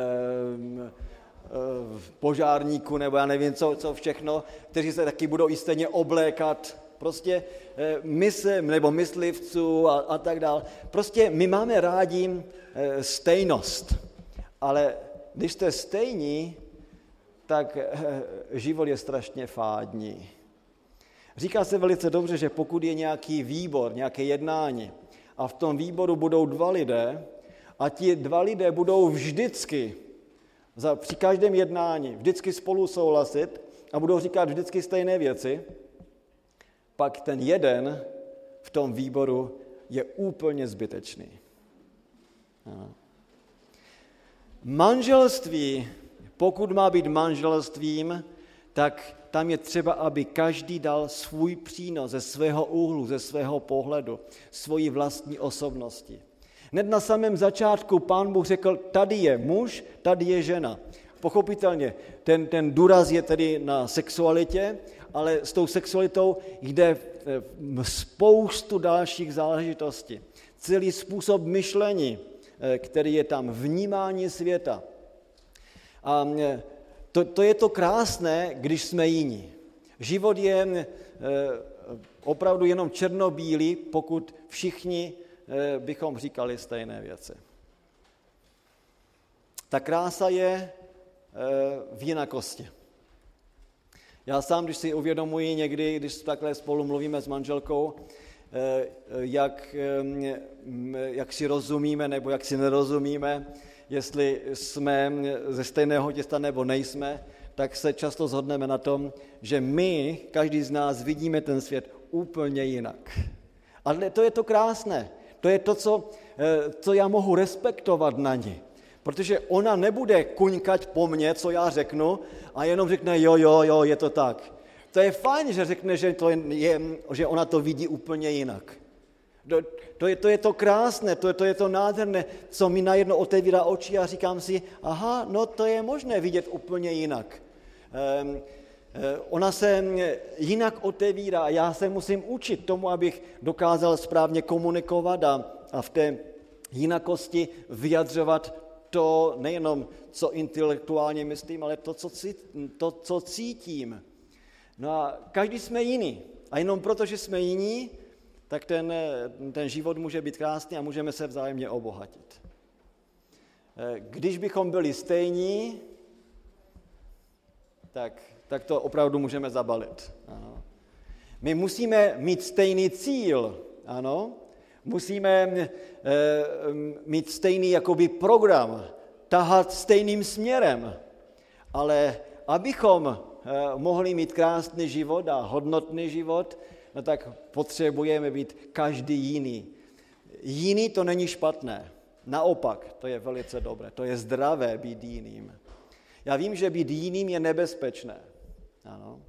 [2.20, 7.44] požárníků, nebo já nevím, co, co všechno, kteří se taky budou i stejně oblékat, prostě
[7.76, 10.62] eh, mysl, nebo myslivců a, a tak dále.
[10.90, 12.42] Prostě my máme rádi
[13.00, 13.94] stejnost,
[14.60, 14.96] ale
[15.34, 16.56] když jste stejní,
[17.46, 17.78] tak
[18.50, 20.30] život je strašně fádní.
[21.36, 24.92] Říká se velice dobře, že pokud je nějaký výbor, nějaké jednání,
[25.36, 27.26] a v tom výboru budou dva lidé
[27.78, 29.94] a ti dva lidé budou vždycky
[30.76, 33.60] za, při každém jednání vždycky spolu souhlasit
[33.92, 35.64] a budou říkat vždycky stejné věci,
[36.96, 38.04] pak ten jeden
[38.62, 39.58] v tom výboru
[39.90, 41.38] je úplně zbytečný.
[44.64, 45.88] Manželství,
[46.36, 48.24] pokud má být manželstvím,
[48.72, 54.20] tak tam je třeba, aby každý dal svůj přínos ze svého úhlu, ze svého pohledu,
[54.50, 56.20] svoji vlastní osobnosti.
[56.72, 60.80] Hned na samém začátku pán Bůh řekl, tady je muž, tady je žena.
[61.20, 61.94] Pochopitelně,
[62.24, 64.78] ten, ten důraz je tedy na sexualitě,
[65.14, 66.96] ale s tou sexualitou jde
[67.82, 70.20] spoustu dalších záležitostí.
[70.58, 72.31] Celý způsob myšlení, eh,
[72.78, 74.82] který je tam, vnímání světa.
[76.04, 76.62] A eh,
[77.12, 79.52] to, to je to krásné, když jsme jiní.
[80.00, 80.86] Život je
[82.24, 85.12] opravdu jenom černobílý, pokud všichni
[85.78, 87.32] bychom říkali stejné věci.
[89.68, 90.72] Ta krása je
[91.92, 92.68] v jinakosti.
[94.26, 98.02] Já sám, když si uvědomuji někdy, když takhle spolu mluvíme s manželkou, eh,
[99.20, 100.04] jak, eh,
[100.92, 103.46] jak si rozumíme nebo jak si nerozumíme,
[103.90, 105.12] jestli jsme
[105.48, 109.12] ze stejného těsta nebo nejsme, tak se často zhodneme na tom,
[109.42, 113.18] že my, každý z nás, vidíme ten svět úplně jinak.
[113.84, 115.10] Ale to je to krásné.
[115.40, 118.60] To je to, co, eh, co já mohu respektovat na ní.
[119.02, 122.18] Protože ona nebude kuňkat po mně, co já řeknu,
[122.54, 124.52] a jenom řekne, jo, jo, jo, je to tak.
[124.92, 128.76] To je fajn, že řekne, že, to je, že ona to vidí úplně jinak.
[129.48, 129.62] To,
[129.98, 133.16] to, je, to je to krásné, to je, to je to nádherné, co mi najednou
[133.16, 137.42] otevírá oči a říkám si, aha, no to je možné vidět úplně jinak.
[138.22, 138.42] Um,
[139.30, 139.84] Ona se
[140.38, 145.90] jinak otevírá a já se musím učit tomu, abych dokázal správně komunikovat a, a v
[145.90, 146.18] té
[146.72, 148.54] jinakosti vyjadřovat
[148.90, 152.10] to nejenom, co intelektuálně myslím, ale to, co,
[152.76, 154.02] to, co cítím.
[154.78, 156.22] No a každý jsme jiný.
[156.50, 157.90] A jenom proto, že jsme jiní,
[158.48, 158.92] tak ten,
[159.52, 162.42] ten život může být krásný a můžeme se vzájemně obohatit.
[163.98, 165.80] Když bychom byli stejní,
[167.92, 170.12] tak, tak to opravdu můžeme zabalit.
[170.28, 170.62] Ano.
[171.42, 174.32] My musíme mít stejný cíl, ano,
[174.84, 175.70] musíme eh,
[177.06, 178.84] mít stejný jakoby program,
[179.28, 180.96] tahat stejným směrem.
[181.72, 183.31] Ale abychom eh,
[183.76, 186.58] mohli mít krásný život a hodnotný život,
[186.94, 189.66] no tak potřebujeme být každý jiný.
[190.42, 191.92] Jiný to není špatné.
[192.26, 193.90] Naopak, to je velice dobré.
[193.90, 195.58] To je zdravé být jiným.
[196.24, 198.20] Já vím, že být jiným je nebezpečné.
[198.84, 199.20] Ano.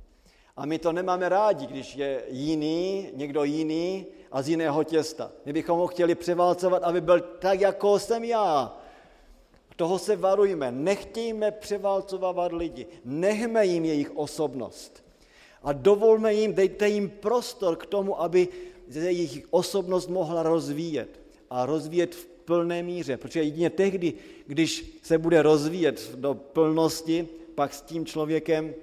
[0.56, 5.32] A my to nemáme rádi, když je jiný, někdo jiný a z jiného těsta.
[5.46, 8.78] My bychom ho chtěli převálcovat, aby byl tak, jako jsem já.
[9.84, 10.72] Toho se varujme.
[10.72, 12.88] Nechtějme převálcovávat lidi.
[13.06, 15.04] Nechme jim jejich osobnost.
[15.64, 18.48] A dovolme jim, dejte jim prostor k tomu, aby
[18.88, 21.20] jejich osobnost mohla rozvíjet.
[21.50, 23.18] A rozvíjet v plné míře.
[23.18, 24.14] Protože jedině tehdy,
[24.48, 28.74] když se bude rozvíjet do plnosti, pak s tím člověkem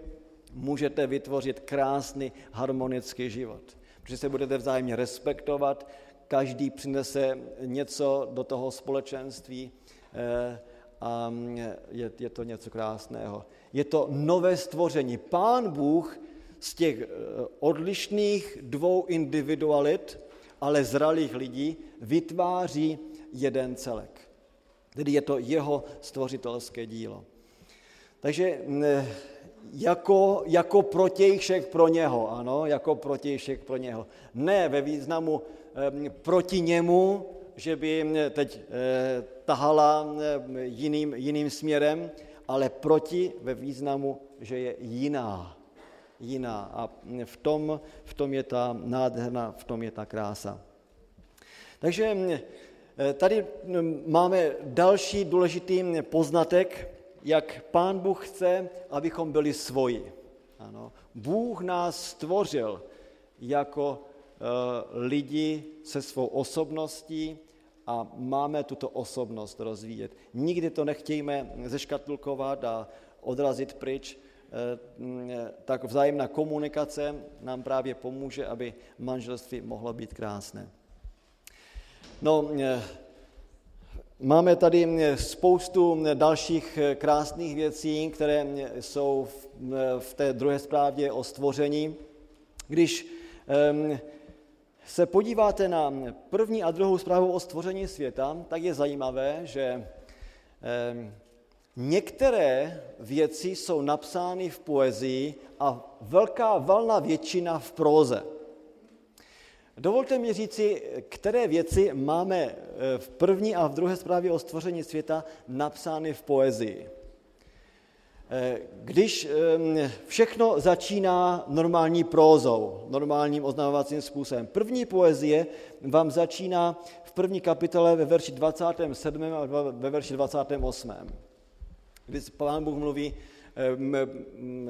[0.53, 3.77] můžete vytvořit krásný, harmonický život.
[4.03, 5.89] Protože se budete vzájemně respektovat,
[6.29, 9.73] každý přinese něco do toho společenství
[10.15, 10.61] eh,
[11.01, 11.33] a
[11.91, 13.45] je, je to něco krásného.
[13.73, 15.17] Je to nové stvoření.
[15.17, 16.21] Pán Bůh
[16.61, 17.07] z těch eh,
[17.61, 20.19] odlišných dvou individualit,
[20.61, 22.99] ale zralých lidí, vytváří
[23.33, 24.21] jeden celek.
[24.95, 27.25] Tedy je to jeho stvořitelské dílo.
[28.21, 28.61] Takže
[29.73, 34.07] jako, jako protějšek pro něho, ano, jako protějšek pro něho.
[34.35, 35.43] Ne ve významu
[36.07, 37.27] e, proti němu,
[37.61, 38.61] že by teď e,
[39.45, 42.11] tahala e, jiným, jiným směrem,
[42.49, 45.57] ale proti ve významu, že je jiná.
[46.21, 46.71] Jiná.
[46.73, 46.89] A
[47.25, 50.61] v tom, v tom je ta nádherna, v tom je ta krása.
[51.79, 52.17] Takže
[53.15, 53.47] tady
[54.07, 56.89] máme další důležitý poznatek,
[57.23, 60.13] jak Pán Bůh chce, abychom byli svoji.
[60.59, 60.93] Ano.
[61.15, 62.83] Bůh nás stvořil
[63.41, 64.05] jako
[64.93, 67.39] lidi se svou osobností
[67.91, 70.17] a máme tuto osobnost rozvíjet.
[70.35, 72.89] Nikdy to nechtějme zeškatulkovat a
[73.21, 80.71] odrazit pryč, eh, tak vzájemná komunikace nám právě pomůže, aby manželství mohlo být krásné.
[82.23, 82.83] No, eh,
[84.23, 88.47] Máme tady spoustu dalších krásných věcí, které
[88.81, 89.29] jsou
[89.99, 91.97] v té druhé zprávě o stvoření.
[92.69, 93.07] Když
[94.91, 95.95] se podíváte na
[96.31, 99.89] první a druhou zprávu o stvoření světa, tak je zajímavé, že
[101.77, 108.23] některé věci jsou napsány v poezii a velká valná většina v próze.
[109.79, 114.85] Dovolte mi říci, které věci máme eh, v první a v druhé zprávě o stvoření
[114.85, 117.00] světa napsány v poezii.
[118.31, 124.47] Eh, když ehm, všechno začíná normální prózou, normálním oznamovacím způsobem.
[124.47, 125.47] První poezie
[125.81, 129.23] vám začíná v první kapitole ve verši 27.
[129.25, 130.93] a ve verši 28.
[132.07, 133.15] Kdy pán Bůh mluví,
[133.57, 133.97] ehm,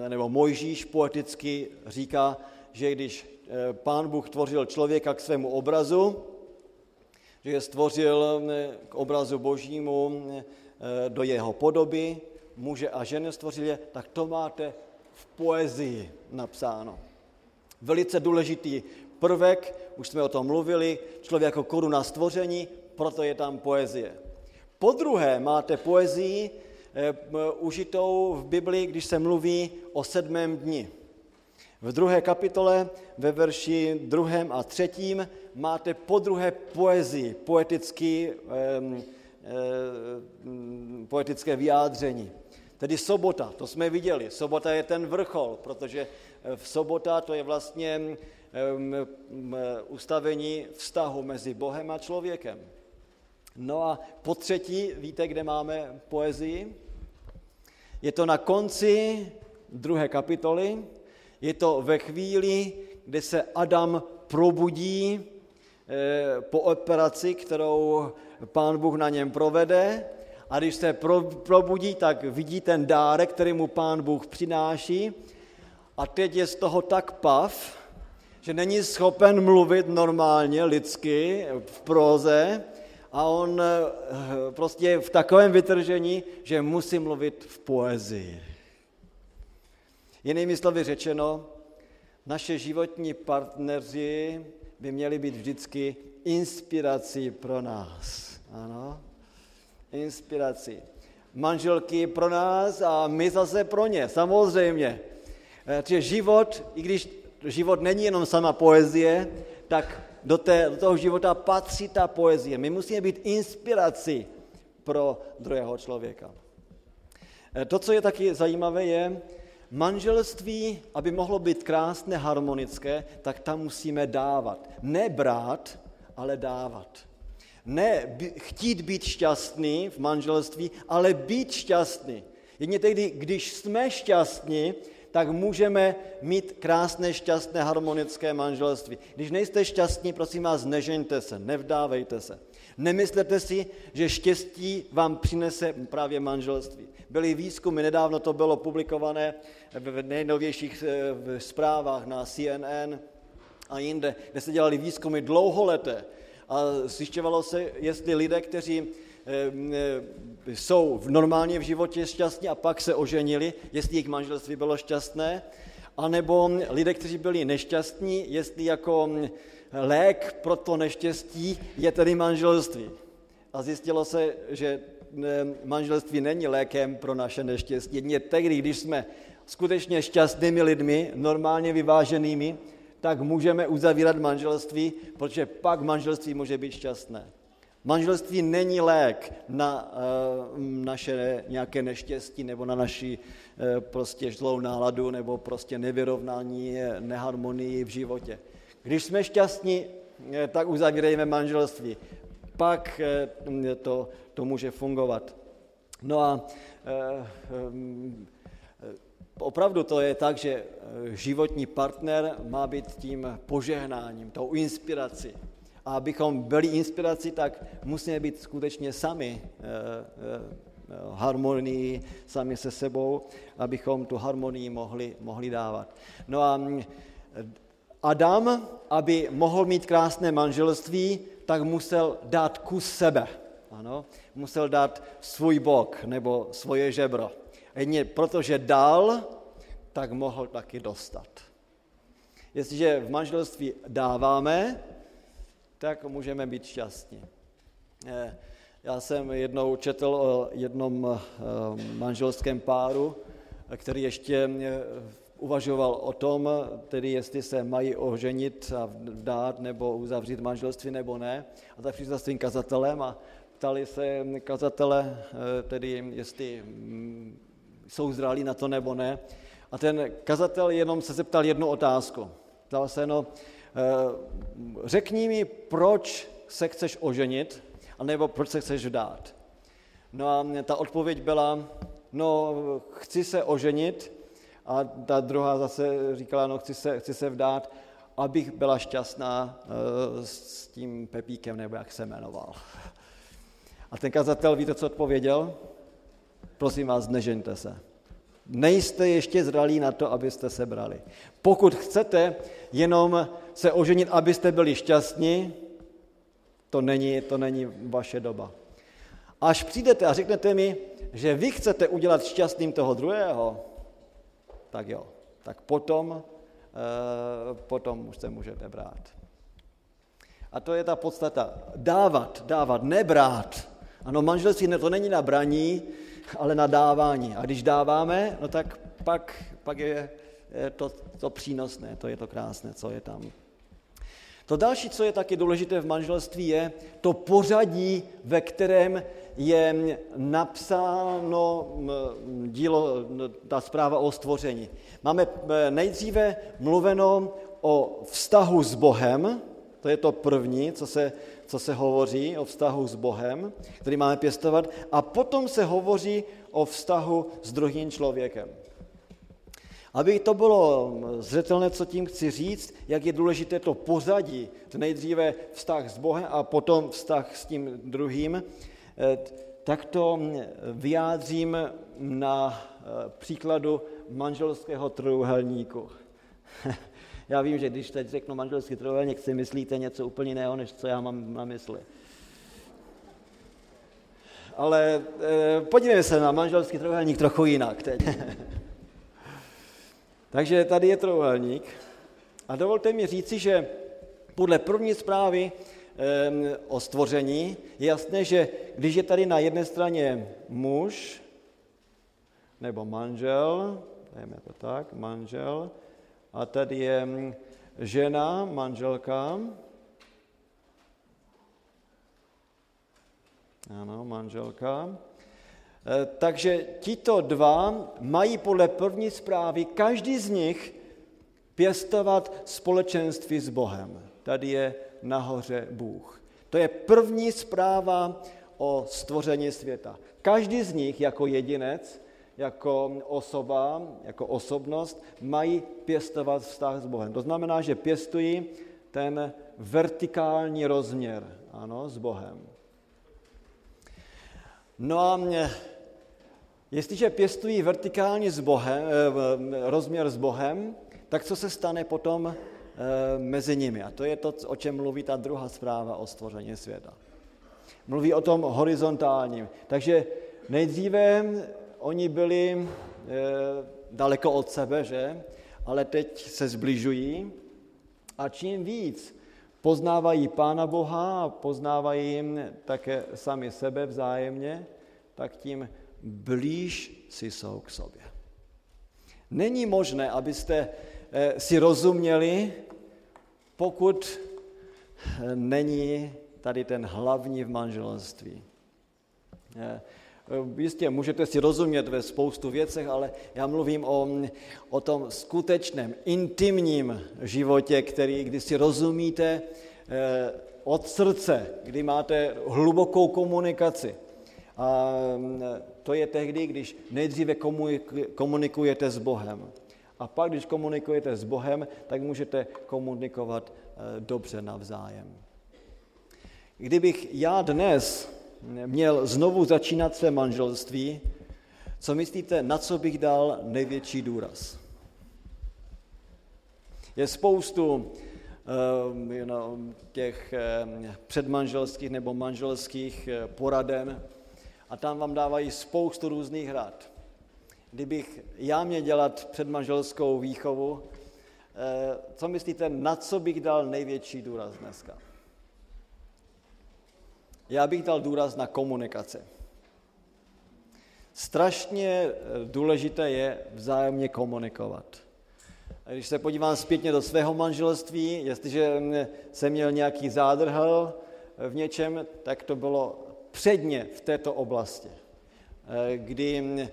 [0.08, 2.36] nebo Mojžíš poeticky říká,
[2.72, 6.22] že když Eh, pán Bůh tvořil člověka k svému obrazu,
[7.44, 10.44] že je stvořil eh, k obrazu božímu eh,
[11.08, 12.20] do jeho podoby,
[12.60, 14.74] muže a ženy stvořil je, tak to máte
[15.14, 16.98] v poezii napsáno.
[17.82, 18.82] Velice důležitý
[19.18, 24.14] prvek, už jsme o tom mluvili, člověk jako koruna stvoření, proto je tam poezie.
[24.78, 26.50] Po druhé máte poezii
[26.94, 27.14] e,
[27.60, 30.88] užitou v Biblii, když se mluví o sedmém dni.
[31.82, 38.34] V druhé kapitole, ve verši druhém a třetím, máte po druhé poezii, poetický, e, e,
[41.08, 42.30] poetické vyjádření.
[42.80, 44.30] Tedy sobota, to jsme viděli.
[44.30, 46.06] Sobota je ten vrchol, protože
[46.56, 48.16] v sobota to je vlastně
[49.88, 52.58] ustavení vztahu mezi Bohem a člověkem.
[53.56, 56.76] No a po třetí, víte, kde máme poezii?
[58.02, 59.28] Je to na konci
[59.68, 60.84] druhé kapitoly,
[61.40, 62.72] je to ve chvíli,
[63.06, 68.08] kdy se Adam probudí eh, po operaci, kterou
[68.44, 70.04] pán Bůh na něm provede
[70.50, 70.92] a když se
[71.42, 75.12] probudí, tak vidí ten dárek, který mu pán Bůh přináší
[75.96, 77.78] a teď je z toho tak pav,
[78.40, 82.64] že není schopen mluvit normálně, lidsky, v próze
[83.12, 88.40] a on eh, prostě je v takovém vytržení, že musí mluvit v poezii.
[90.24, 91.46] Jinými slovy řečeno,
[92.26, 94.44] naše životní partneři
[94.80, 98.36] by měli být vždycky inspirací pro nás.
[98.52, 99.00] Ano,
[99.92, 100.78] inspirací.
[101.34, 105.00] Manželky pro nás a my zase pro ně, samozřejmě.
[105.66, 107.08] Eh, život, i když
[107.44, 109.28] život není jenom sama poezie,
[109.68, 112.58] tak do, té, do toho života patří ta poezie.
[112.58, 114.26] My musíme být inspirací
[114.84, 116.30] pro druhého člověka.
[117.54, 119.22] Eh, to, co je taky zajímavé, je,
[119.70, 124.70] manželství, aby mohlo být krásné, harmonické, tak tam musíme dávat.
[124.82, 125.78] Ne brát,
[126.16, 127.09] ale dávat.
[127.70, 132.24] Ne chtít být šťastný v manželství, ale být šťastný.
[132.58, 134.74] Jedně tehdy, když jsme šťastní,
[135.10, 138.98] tak můžeme mít krásné, šťastné, harmonické manželství.
[139.14, 142.38] Když nejste šťastní, prosím vás, nežeňte se, nevdávejte se.
[142.78, 146.88] Nemyslete si, že štěstí vám přinese právě manželství.
[147.10, 149.34] Byly výzkumy, nedávno to bylo publikované
[149.74, 152.98] v nejnovějších eh, zprávách na CNN
[153.68, 156.04] a jinde, kde se dělali výzkumy dlouholeté
[156.50, 158.88] a zjišťovalo se, jestli lidé, kteří
[159.26, 159.52] Eh,
[160.46, 165.42] eh, jsou normálně v životě šťastní a pak se oženili, jestli jejich manželství bylo šťastné,
[165.96, 169.28] anebo lidé, kteří byli nešťastní, jestli jako hm,
[169.72, 172.90] lék pro to neštěstí je tedy manželství.
[173.52, 174.80] A zjistilo se, že
[175.12, 175.24] hm,
[175.64, 177.96] manželství není lékem pro naše neštěstí.
[177.96, 179.06] Jedně tehdy, když jsme
[179.46, 182.58] skutečně šťastnými lidmi, normálně vyváženými,
[183.00, 187.26] tak můžeme uzavírat manželství, protože pak manželství může být šťastné.
[187.84, 195.10] Manželství není lék na uh, naše nějaké neštěstí nebo na naši uh, prostě zlou náladu
[195.10, 198.38] nebo prostě nevyrovnání, neharmonii v životě.
[198.82, 199.86] Když jsme šťastní,
[200.32, 201.96] eh, tak uzavírejme manželství.
[202.56, 203.00] Pak
[203.46, 205.36] uh, to, to může fungovat.
[206.02, 206.46] No a
[207.68, 208.26] um,
[209.40, 210.64] opravdu to je tak, že
[211.12, 215.32] životní partner má být tím požehnáním, tou inspirací.
[215.84, 220.60] A abychom byli inspirací, tak musíme být skutečně sami eh, eh,
[221.12, 223.22] harmonii, sami se sebou,
[223.58, 225.94] abychom tu harmonii mohli, mohli dávat.
[226.28, 226.82] No a mm,
[228.02, 233.28] Adam, aby mohl mít krásné manželství, tak musel dát kus sebe.
[233.70, 237.30] Ano, musel dát svůj bok nebo svoje žebro.
[237.76, 239.24] Jedně protože dal,
[239.92, 241.28] tak mohl taky dostat.
[242.54, 244.84] Jestliže v manželství dáváme,
[245.78, 247.22] tak můžeme být šťastní.
[248.06, 248.38] Eh,
[248.82, 253.16] já jsem jednou četl o jednom eh, manželském páru,
[253.76, 254.82] který ještě eh,
[255.38, 256.48] uvažoval o tom,
[256.88, 261.44] tedy jestli se mají oženit a dát nebo uzavřít manželství nebo ne.
[261.78, 263.18] A tak přišel s svým kazatelem a
[263.58, 265.24] ptali se kazatele,
[265.68, 267.38] tedy jestli mm,
[267.90, 269.18] jsou zralí na to nebo ne.
[269.72, 272.30] A ten kazatel jenom se zeptal jednu otázku.
[272.68, 273.26] Ptal se, no,
[273.74, 274.14] Eh,
[274.84, 277.62] řekni mi, proč se chceš oženit,
[277.98, 279.34] anebo proč se chceš vdát.
[280.12, 281.58] No a ta odpověď byla,
[282.12, 282.54] no
[282.92, 284.12] chci se oženit,
[284.66, 287.72] a ta druhá zase říkala, no chci se, chci se vdát,
[288.16, 292.52] abych byla šťastná uh, s tím Pepíkem, nebo jak se jmenoval.
[293.90, 295.54] A ten kazatel, víte, co odpověděl?
[296.60, 297.72] Prosím vás, nežeňte se.
[298.46, 301.00] Nejste ještě zralí na to, abyste se brali.
[301.42, 302.36] Pokud chcete
[302.72, 305.54] jenom se oženit, abyste byli šťastní,
[306.70, 308.52] to není, to není vaše doba.
[309.40, 310.76] Až přijdete a řeknete mi,
[311.12, 313.64] že vy chcete udělat šťastným toho druhého,
[314.70, 315.06] tak jo,
[315.42, 316.22] tak potom
[317.54, 319.00] potom už se můžete brát.
[320.52, 321.54] A to je ta podstata.
[321.76, 323.68] Dávat, dávat, nebrát.
[324.04, 325.82] Ano, manželství to není na braní,
[326.38, 327.36] ale na dávání.
[327.36, 330.10] A když dáváme, no tak pak, pak je
[330.76, 330.88] to,
[331.20, 333.22] to přínosné, to je to krásné, co je tam.
[334.46, 339.02] To další, co je taky důležité v manželství, je to pořadí, ve kterém
[339.36, 341.74] je napsáno
[342.46, 342.96] dílo,
[343.48, 344.68] ta zpráva o stvoření.
[345.02, 345.26] Máme
[345.70, 349.40] nejdříve mluveno o vztahu s Bohem,
[349.80, 351.12] to je to první, co se,
[351.50, 356.64] co se hovoří o vztahu s Bohem, který máme pěstovat, a potom se hovoří o
[356.64, 358.48] vztahu s druhým člověkem.
[359.94, 365.34] Aby to bylo zřetelné, co tím chci říct, jak je důležité to pořadí, to nejdříve
[365.52, 368.42] vztah s Bohem a potom vztah s tím druhým,
[368.98, 369.18] eh,
[369.64, 370.18] tak to
[370.72, 371.56] vyjádřím
[371.98, 372.84] na eh,
[373.18, 375.90] příkladu manželského trojuhelníku.
[377.30, 380.86] Já vím, že když teď řeknu manželský trojuhelník, si myslíte něco úplně jiného, než co
[380.86, 381.80] já mám na mysli.
[384.56, 388.00] Ale e, podívejme se na manželský trojuhelník trochu jinak teď.
[390.30, 391.62] Takže tady je trojuhelník.
[392.48, 393.68] A dovolte mi říci, že
[394.34, 400.28] podle první zprávy e, o stvoření je jasné, že když je tady na jedné straně
[400.48, 401.22] muž
[402.60, 403.82] nebo manžel,
[404.16, 405.70] dejme to tak, manžel,
[406.32, 407.34] a tady je mm,
[407.78, 409.40] žena, manželka.
[413.80, 414.98] Ano, manželka.
[415.86, 420.74] E, takže tito dva mají podle první zprávy, každý z nich
[421.54, 424.02] pěstovat společenství s Bohem.
[424.22, 426.22] Tady je nahoře Bůh.
[426.50, 428.22] To je první zpráva
[428.58, 429.98] o stvoření světa.
[430.22, 432.02] Každý z nich jako jedinec
[432.40, 437.12] jako osoba, jako osobnost, mají pěstovat vztah s Bohem.
[437.12, 438.44] To znamená, že pěstují
[438.90, 442.40] ten vertikální rozměr, ano, s Bohem.
[444.78, 445.50] No a mě,
[446.70, 450.76] jestliže pěstují vertikální s Bohem, eh, rozměr s Bohem,
[451.08, 453.82] tak co se stane potom eh, mezi nimi?
[453.82, 456.92] A to je to, o čem mluví ta druhá zpráva o stvoření světa.
[457.86, 459.48] Mluví o tom horizontálním.
[459.66, 460.06] Takže
[460.48, 461.24] nejdříve
[461.80, 463.08] oni byli eh,
[463.90, 465.24] daleko od sebe, že?
[465.66, 467.32] Ale teď se zbližují
[468.18, 469.16] a čím víc
[469.60, 472.24] poznávají Pána Boha a poznávají
[472.64, 474.66] také sami sebe vzájemně,
[475.14, 475.68] tak tím
[476.02, 478.02] blíž si jsou k sobě.
[479.30, 480.68] Není možné, abyste
[481.12, 482.52] eh, si rozuměli,
[483.56, 484.18] pokud
[485.20, 488.42] eh, není tady ten hlavní v manželství.
[490.30, 494.08] Eh, jistě můžete si rozumět ve spoustu věcech, ale já mluvím o,
[494.70, 499.42] o tom skutečném, intimním životě, který, kdy si rozumíte
[499.88, 500.32] eh,
[500.64, 503.94] od srdce, kdy máte hlubokou komunikaci.
[504.56, 505.42] A mm,
[505.82, 507.34] to je tehdy, když nejdříve
[508.14, 509.52] komunikujete s Bohem.
[509.98, 515.16] A pak, když komunikujete s Bohem, tak můžete komunikovat eh, dobře navzájem.
[516.58, 521.00] Kdybych já dnes měl znovu začínat své manželství,
[521.78, 524.58] co myslíte, na co bych dal největší důraz?
[526.96, 527.92] Je spoustu
[529.24, 529.58] know,
[529.92, 530.34] těch
[530.84, 534.02] uh, předmanželských nebo manželských uh, poraden
[534.70, 536.90] a tam vám dávají spoustu různých rad.
[537.72, 540.82] Kdybych já měl dělat předmanželskou výchovu,
[542.14, 544.98] co myslíte, na co bych dal největší důraz dneska?
[547.50, 549.18] Já bych dal důraz na komunikaci.
[551.12, 552.12] Strašně eh,
[552.44, 554.84] důležité je vzájemně komunikovat.
[555.92, 558.82] Když se podívám zpětně do svého manželství, jestliže
[559.32, 560.92] jsem měl nějaký zádrhel
[561.38, 566.68] eh, v něčem, tak to bylo předně v této oblasti, eh, kdy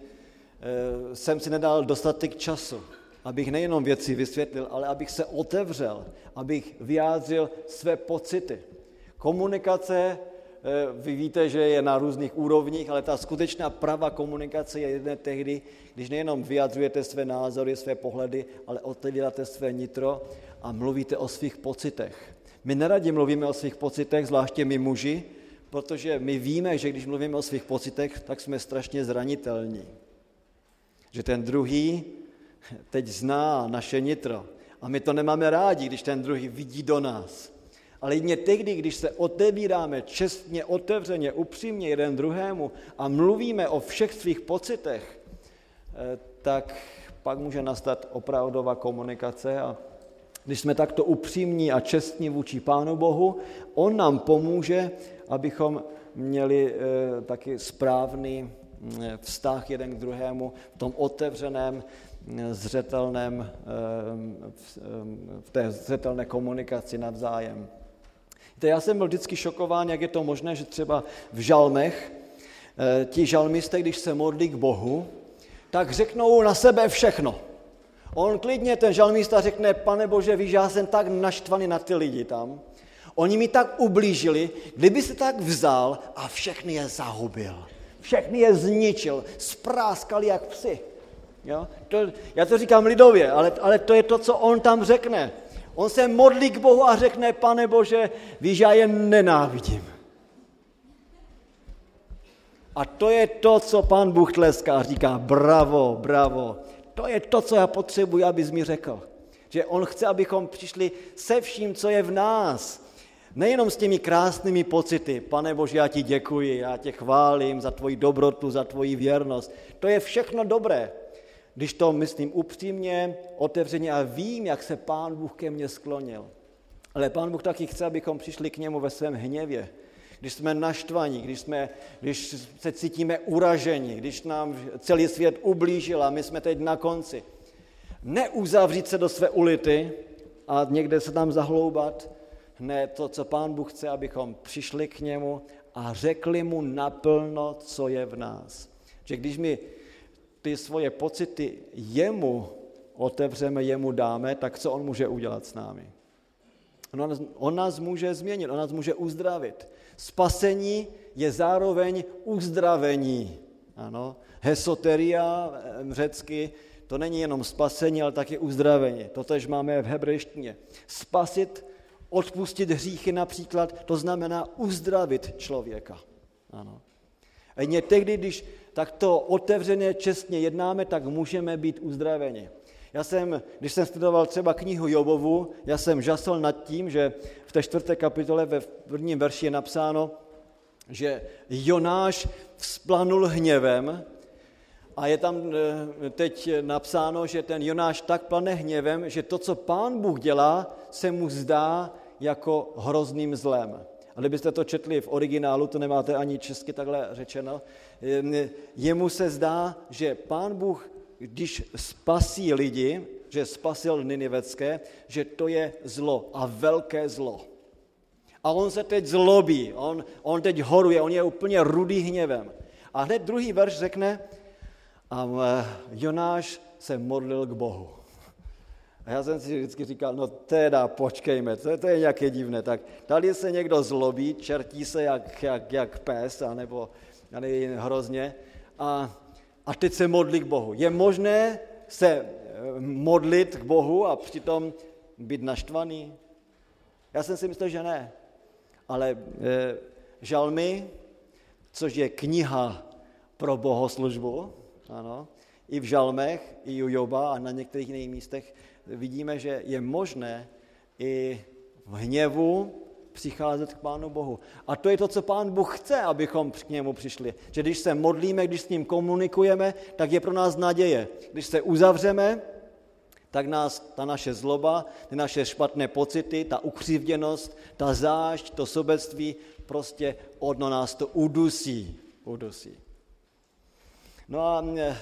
[1.13, 2.83] jsem si nedal dostatek času,
[3.23, 6.05] abych nejenom věci vysvětlil, ale abych se otevřel,
[6.35, 8.59] abych vyjádřil své pocity.
[9.17, 10.17] Komunikace
[10.93, 15.61] vy víte, že je na různých úrovních, ale ta skutečná pravá komunikace je jedné tehdy,
[15.95, 20.21] když nejenom vyjadřujete své názory, své pohledy, ale otevíráte své nitro
[20.61, 22.35] a mluvíte o svých pocitech.
[22.63, 25.23] My neradi mluvíme o svých pocitech, zvláště my muži,
[25.69, 29.85] protože my víme, že když mluvíme o svých pocitech, tak jsme strašně zranitelní.
[31.11, 32.03] Že ten druhý
[32.89, 34.45] teď zná naše nitro.
[34.81, 37.56] A my to nemáme rádi, když ten druhý vidí do nás
[38.01, 44.13] ale jedině tehdy, když se otevíráme čestně, otevřeně, upřímně jeden druhému a mluvíme o všech
[44.13, 45.19] svých pocitech,
[45.93, 46.75] eh, tak
[47.23, 49.77] pak může nastat opravdová komunikace a
[50.45, 53.37] když jsme takto upřímní a čestní vůči Pánu Bohu,
[53.73, 54.91] On nám pomůže,
[55.27, 55.83] abychom
[56.15, 58.51] měli e, taky správný
[59.01, 61.83] eh, vztah jeden k druhému v tom otevřeném,
[62.37, 63.51] eh, zřetelném,
[65.41, 67.67] v té zřetelné komunikaci navzájem.
[68.59, 71.03] To já jsem byl vždycky šokován, jak je to možné, že třeba
[71.33, 72.11] v žalmech
[73.05, 75.07] ti žalmisté, když se modlí k Bohu,
[75.69, 77.39] tak řeknou na sebe všechno.
[78.15, 82.23] On klidně, ten žalmista řekne, pane Bože, víš, já jsem tak naštvaný na ty lidi
[82.23, 82.61] tam.
[83.15, 87.65] Oni mi tak ublížili, kdyby se tak vzal a všechny je zahubil.
[87.99, 90.79] Všechny je zničil, spráskal jak psy.
[91.45, 91.67] Jo?
[91.87, 91.97] To,
[92.35, 95.31] já to říkám lidově, ale, ale to je to, co on tam řekne.
[95.77, 98.09] On se modlí k Bohu a řekne, pane Bože,
[98.41, 99.85] víš, já je nenávidím.
[102.75, 106.57] A to je to, co pán Bůh tleská a říká, bravo, bravo.
[106.93, 109.01] To je to, co já potřebuji, abys mi řekl.
[109.49, 112.81] Že on chce, abychom přišli se vším, co je v nás.
[113.35, 115.21] Nejenom s těmi krásnými pocity.
[115.21, 119.51] Pane Bože, já ti děkuji, já tě chválím za tvoji dobrotu, za tvoji věrnost.
[119.79, 120.91] To je všechno dobré.
[121.57, 126.29] Když to myslím upřímně, otevřeně a vím, jak se Pán Bůh ke mně sklonil.
[126.93, 129.69] Ale Pán Bůh taky chce, abychom přišli k němu ve svém hněvě,
[130.19, 131.69] když jsme naštvaní, když, jsme,
[132.01, 137.23] když se cítíme uraženi, když nám celý svět ublížil a my jsme teď na konci.
[138.03, 139.91] Neuzavřít se do své ulity
[140.47, 142.11] a někde se tam zahloubat,
[142.59, 145.41] ne to, co Pán Bůh chce, abychom přišli k němu
[145.75, 148.69] a řekli mu naplno, co je v nás.
[149.05, 149.59] Že když my
[150.47, 152.49] ty svoje pocity jemu
[152.95, 155.91] otevřeme, jemu dáme, tak co on může udělat s námi?
[156.93, 159.67] On nás, on nás může změnit, on nás může uzdravit.
[159.97, 163.39] Spasení je zároveň uzdravení.
[163.75, 164.15] Ano.
[164.39, 165.51] Hesoteria
[165.91, 166.51] řecky,
[166.87, 169.11] to není jenom spasení, ale taky uzdravení.
[169.11, 170.57] To tež máme v hebrejštině.
[170.87, 171.65] Spasit,
[172.09, 175.99] odpustit hříchy například, to znamená uzdravit člověka.
[176.51, 176.81] Ano.
[177.55, 178.45] A jen tehdy, když
[178.77, 182.49] takto otevřeně, čestně jednáme, tak můžeme být uzdraveni.
[182.93, 187.13] Já jsem, když jsem studoval třeba knihu Jobovu, já jsem žasl nad tím, že
[187.45, 190.11] v té čtvrté kapitole ve prvním verši je napsáno,
[190.89, 194.03] že Jonáš vzplanul hněvem
[194.97, 195.35] a je tam
[196.05, 200.77] eh, teď napsáno, že ten Jonáš tak plane hněvem, že to, co pán Bůh dělá,
[200.91, 203.81] se mu zdá jako hrozným zlem.
[204.17, 207.61] A kdybyste to četli v originálu, to nemáte ani česky takhle řečeno,
[208.01, 210.89] eh, jemu se zdá, že pán Bůh
[211.19, 217.41] když spasí lidi, že spasil Ninivecké, že to je zlo a velké zlo.
[218.43, 222.51] A on se teď zlobí, on, on teď horuje, on je úplně rudý hněvem.
[222.93, 224.19] A hned druhý verš řekne,
[225.11, 225.27] a
[225.91, 227.96] Jonáš se modlil k Bohu.
[229.07, 232.61] A já jsem si vždycky říkal, no teda počkejme, to, to je nějaké divné.
[232.61, 236.89] Tak tady se někdo zlobí, čertí se jak, jak, jak pes, anebo
[237.31, 238.35] nevím, hrozně.
[238.79, 239.17] A
[239.67, 240.73] a teď se modlí k Bohu.
[240.73, 244.73] Je možné se eh, modlit k Bohu a přitom
[245.17, 246.13] být naštvaný?
[247.13, 248.11] Já jsem si myslel, že ne.
[248.87, 249.17] Ale e,
[250.21, 250.89] žalmy,
[251.71, 252.87] což je kniha
[253.37, 254.53] pro bohoslužbu,
[254.89, 255.27] ano,
[255.69, 258.55] i v žalmech, i u Joba a na některých jiných místech
[258.89, 260.47] vidíme, že je možné
[260.99, 261.45] i
[261.85, 262.83] v hněvu
[263.17, 264.39] přicházet k Pánu Bohu.
[264.67, 267.33] A to je to, co Pán Bůh chce, abychom k němu přišli.
[267.51, 271.07] Že když se modlíme, když s ním komunikujeme, tak je pro nás naděje.
[271.33, 272.41] Když se uzavřeme,
[273.31, 279.35] tak nás ta naše zloba, ty naše špatné pocity, ta ukřivděnost, ta zášť, to sobectví,
[279.65, 281.99] prostě odno nás to udusí.
[282.23, 282.77] udusí.
[284.29, 284.95] No a e,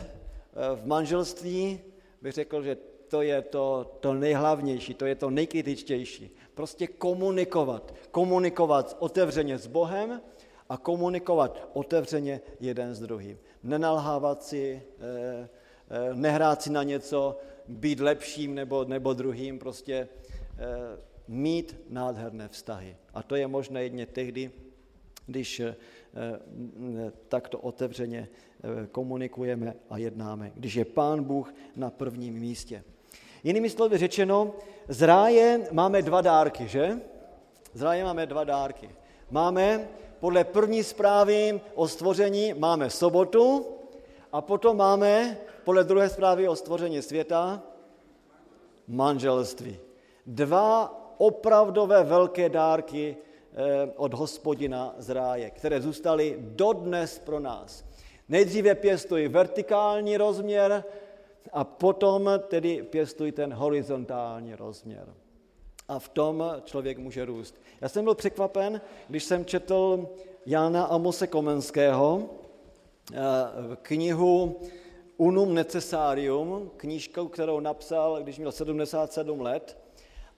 [0.76, 1.80] v manželství
[2.22, 2.78] bych řekl, že
[3.16, 6.36] to je to, to nejhlavnější, to je to nejkritičtější.
[6.53, 7.95] Prostě komunikovat.
[8.11, 10.22] Komunikovat otevřeně s Bohem
[10.70, 13.39] a komunikovat otevřeně jeden s druhým.
[13.63, 15.49] Nenalhávat si, eh,
[15.89, 20.68] eh, nehrát si na něco, být lepším nebo, nebo druhým, prostě eh,
[21.28, 22.97] mít nádherné vztahy.
[23.13, 24.51] A to je možné jedně tehdy,
[25.26, 25.61] když
[27.28, 28.28] takto otevřeně
[28.91, 32.84] komunikujeme a jednáme, když je Pán Bůh na prvním místě.
[33.46, 34.54] Jinými slovy řečeno,
[34.88, 37.00] z ráje máme dva dárky, že?
[37.74, 38.89] Z ráje máme dva dárky.
[39.32, 39.88] Máme
[40.20, 43.66] podle první zprávy o stvoření máme sobotu
[44.32, 47.62] a potom máme podle druhé zprávy o stvoření světa
[48.88, 49.80] manželství.
[50.26, 57.86] Dva opravdové velké dárky eh, od hospodina z ráje, které zůstaly dodnes pro nás.
[58.30, 60.84] Nejdříve pěstují vertikální rozměr
[61.54, 65.14] a potom tedy pěstuj ten horizontální rozměr.
[65.88, 67.56] A v tom člověk může růst.
[67.82, 70.10] Já jsem byl překvapen, když jsem četl
[70.46, 72.30] Jana Amose Komenského,
[73.14, 73.16] eh,
[73.82, 74.60] knihu
[75.18, 79.78] Unum Necessarium, knížku, kterou napsal, když měl 77 let.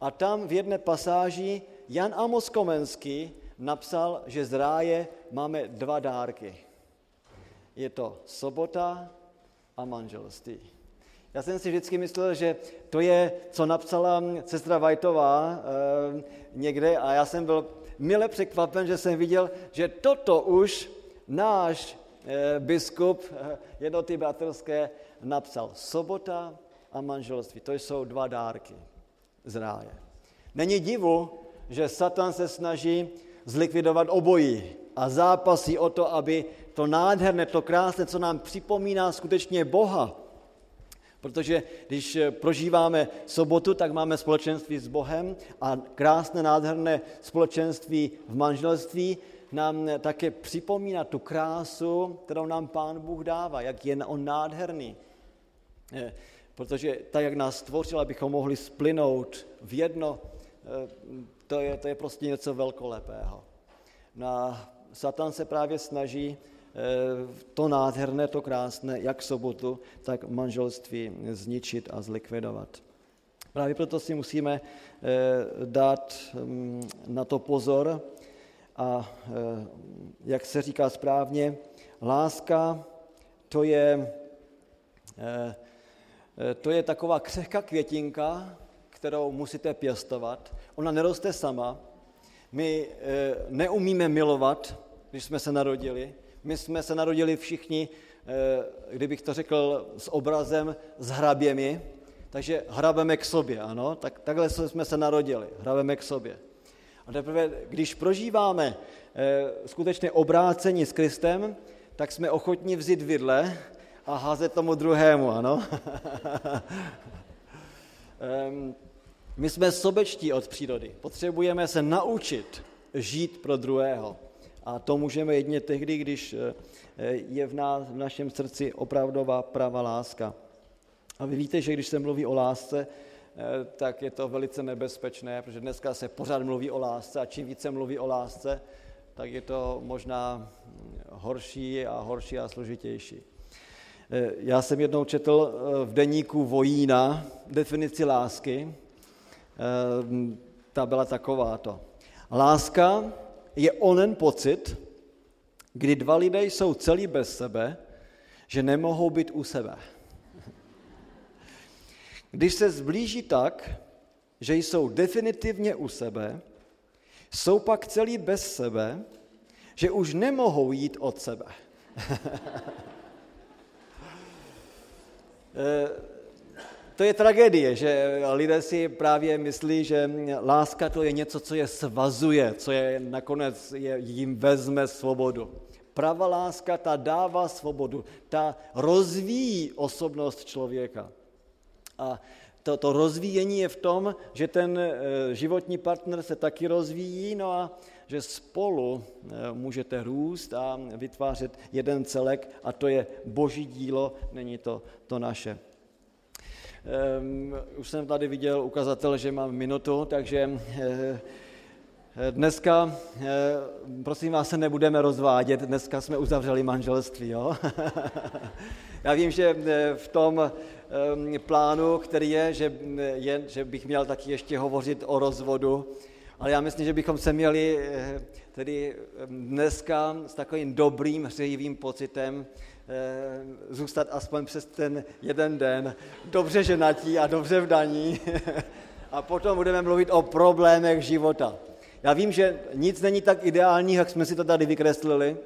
[0.01, 6.55] A tam v jedné pasáži Jan Amos Komenský napsal, že z ráje máme dva dárky.
[7.75, 9.09] Je to sobota
[9.77, 10.76] a manželství.
[11.37, 12.55] Já jsem si vždycky myslel, že
[12.89, 16.23] to je, co napsala sestra Vajtová e,
[16.53, 17.67] někde a já jsem byl
[17.99, 20.89] mile překvapen, že jsem viděl, že toto už
[21.27, 24.89] náš e, biskup e, jednoty bratrské
[25.21, 25.69] napsal.
[25.73, 26.57] Sobota
[26.91, 28.73] a manželství, to jsou dva dárky
[29.45, 29.93] z ráje.
[30.55, 31.29] Není divu,
[31.69, 33.09] že Satan se snaží
[33.45, 39.65] zlikvidovat obojí a zápasí o to, aby to nádherné, to krásné, co nám připomíná skutečně
[39.65, 40.26] Boha,
[41.27, 49.17] Protože když prožíváme sobotu, tak máme společenství s Bohem a krásné, nádherné společenství v manželství
[49.51, 54.95] nám také připomíná tu krásu, kterou nám Pán Bůh dává, jak je on nádherný.
[55.93, 56.13] Eh,
[56.55, 60.19] protože tak, jak nás stvořil, abychom mohli splynout v jedno,
[60.65, 60.89] eh,
[61.47, 63.43] to je, to je prostě něco velkolepého.
[64.15, 66.56] No a Satan se právě snaží eh,
[67.53, 72.83] to nádherné, to krásné, jak sobotu, tak manželství zničit a zlikvidovat.
[73.53, 78.01] Právě proto si musíme eh, dát mm, na to pozor
[78.75, 79.67] a eh,
[80.25, 81.57] jak se říká správně,
[82.01, 82.85] láska
[83.49, 84.13] to je,
[86.61, 88.57] to je taková křehká květinka,
[88.89, 90.55] kterou musíte pěstovat.
[90.75, 91.79] Ona neroste sama.
[92.51, 94.75] My eh, neumíme milovat,
[95.11, 96.13] když jsme se narodili.
[96.47, 97.89] My jsme se narodili všichni,
[98.27, 101.81] eh, kdybych to řekl s obrazem, s hraběmi,
[102.29, 106.39] takže hrabeme k sobě, ano, tak, takhle jsme se narodili, hrabeme k sobě.
[107.07, 108.77] A teprve, když prožíváme
[109.15, 111.55] e, skutečné obrácení s Kristem,
[111.95, 113.57] tak jsme ochotní vzít vidle
[114.05, 115.63] a házet tomu druhému, ano.
[119.37, 120.95] My jsme sobečtí od přírody.
[121.01, 124.26] Potřebujeme se naučit žít pro druhého.
[124.67, 126.53] A to můžeme jedně tehdy, když eh,
[127.11, 130.33] je v, nás, v našem srdci opravdová pravá láska.
[131.19, 135.41] A vy víte, že když se mluví o lásce, eh, tak je to velice nebezpečné,
[135.41, 138.61] protože dneska se pořád mluví o lásce a čím více mluví o lásce,
[139.13, 140.51] tak je to možná
[141.09, 143.21] horší a horší a složitější.
[144.11, 145.53] Eh, já jsem jednou četl
[145.85, 148.75] v deníku Vojína definici lásky
[150.73, 151.79] ta byla takováto.
[152.31, 153.03] Láska
[153.57, 154.77] je onen pocit,
[155.73, 157.77] kdy dva lidé jsou celý bez sebe,
[158.47, 159.75] že nemohou být u sebe.
[162.31, 163.71] Když se zblíží tak,
[164.41, 166.41] že jsou definitivně u sebe,
[167.33, 169.03] jsou pak celý bez sebe,
[169.75, 171.45] že už nemohou jít od sebe.
[176.97, 180.09] To je tragédie, že lidé si právě myslí, že
[180.41, 185.53] láska to je něco, co je svazuje, co je nakonec je, jim vezme svobodu.
[185.93, 191.11] Pravá láska, ta dává svobodu, ta rozvíjí osobnost člověka.
[191.97, 192.21] A
[192.63, 194.91] to, to rozvíjení je v tom, že ten e,
[195.35, 197.77] životní partner se taky rozvíjí, no a
[198.07, 204.57] že spolu e, můžete růst a vytvářet jeden celek a to je boží dílo, není
[204.57, 205.57] to, to naše.
[206.87, 211.17] Um, už jsem tady viděl ukazatel, že mám minutu, takže uh,
[212.31, 212.95] Dneska,
[214.03, 217.29] prosím vás, se nebudeme rozvádět, dneska jsme uzavřeli manželství.
[217.29, 217.55] Jo?
[219.03, 219.55] Já vím, že
[219.95, 220.51] v tom
[221.45, 222.73] plánu, který je že,
[223.13, 225.93] je, že bych měl taky ještě hovořit o rozvodu,
[226.39, 227.89] ale já myslím, že bychom se měli
[228.51, 232.66] tedy dneska s takovým dobrým, hřejivým pocitem Eh,
[233.69, 238.19] zůstat aspoň přes ten jeden den dobře ženatí a dobře vdaní
[239.11, 241.55] a potom budeme mluvit o problémech života.
[242.03, 245.37] Já vím, že nic není tak ideální, jak jsme si to tady vykreslili.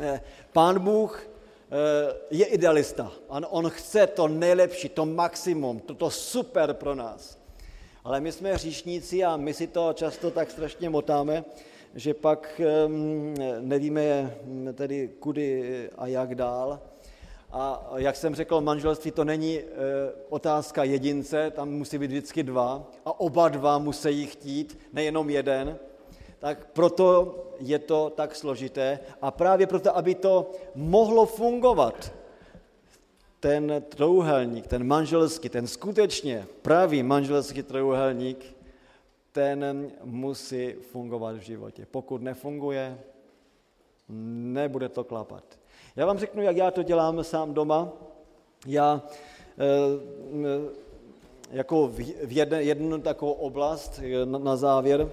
[0.00, 0.20] Eh,
[0.52, 3.12] Pán Bůh eh, je idealista.
[3.28, 7.38] On, on chce to nejlepší, to maximum, toto super pro nás.
[8.04, 11.44] Ale my jsme hříšníci a my si to často tak strašně motáme,
[11.94, 12.60] že pak
[13.60, 14.34] nevíme
[14.74, 16.80] tedy kudy a jak dál.
[17.52, 19.64] A jak jsem řekl, manželství to není e,
[20.28, 25.78] otázka jedince, tam musí být vždycky dva a oba dva musí chtít, nejenom jeden.
[26.38, 32.12] Tak proto je to tak složité a právě proto, aby to mohlo fungovat,
[33.40, 38.56] ten trouhelník, ten manželský, ten skutečně pravý manželský trouhelník
[39.34, 41.86] ten musí fungovat v životě.
[41.90, 42.98] Pokud nefunguje,
[44.08, 45.44] nebude to klapat.
[45.96, 47.92] Já vám řeknu, jak já to dělám sám doma.
[48.66, 49.02] Já
[49.58, 50.84] e,
[51.50, 51.88] jako
[52.22, 55.10] v jednu, jednu takovou oblast na, na závěr.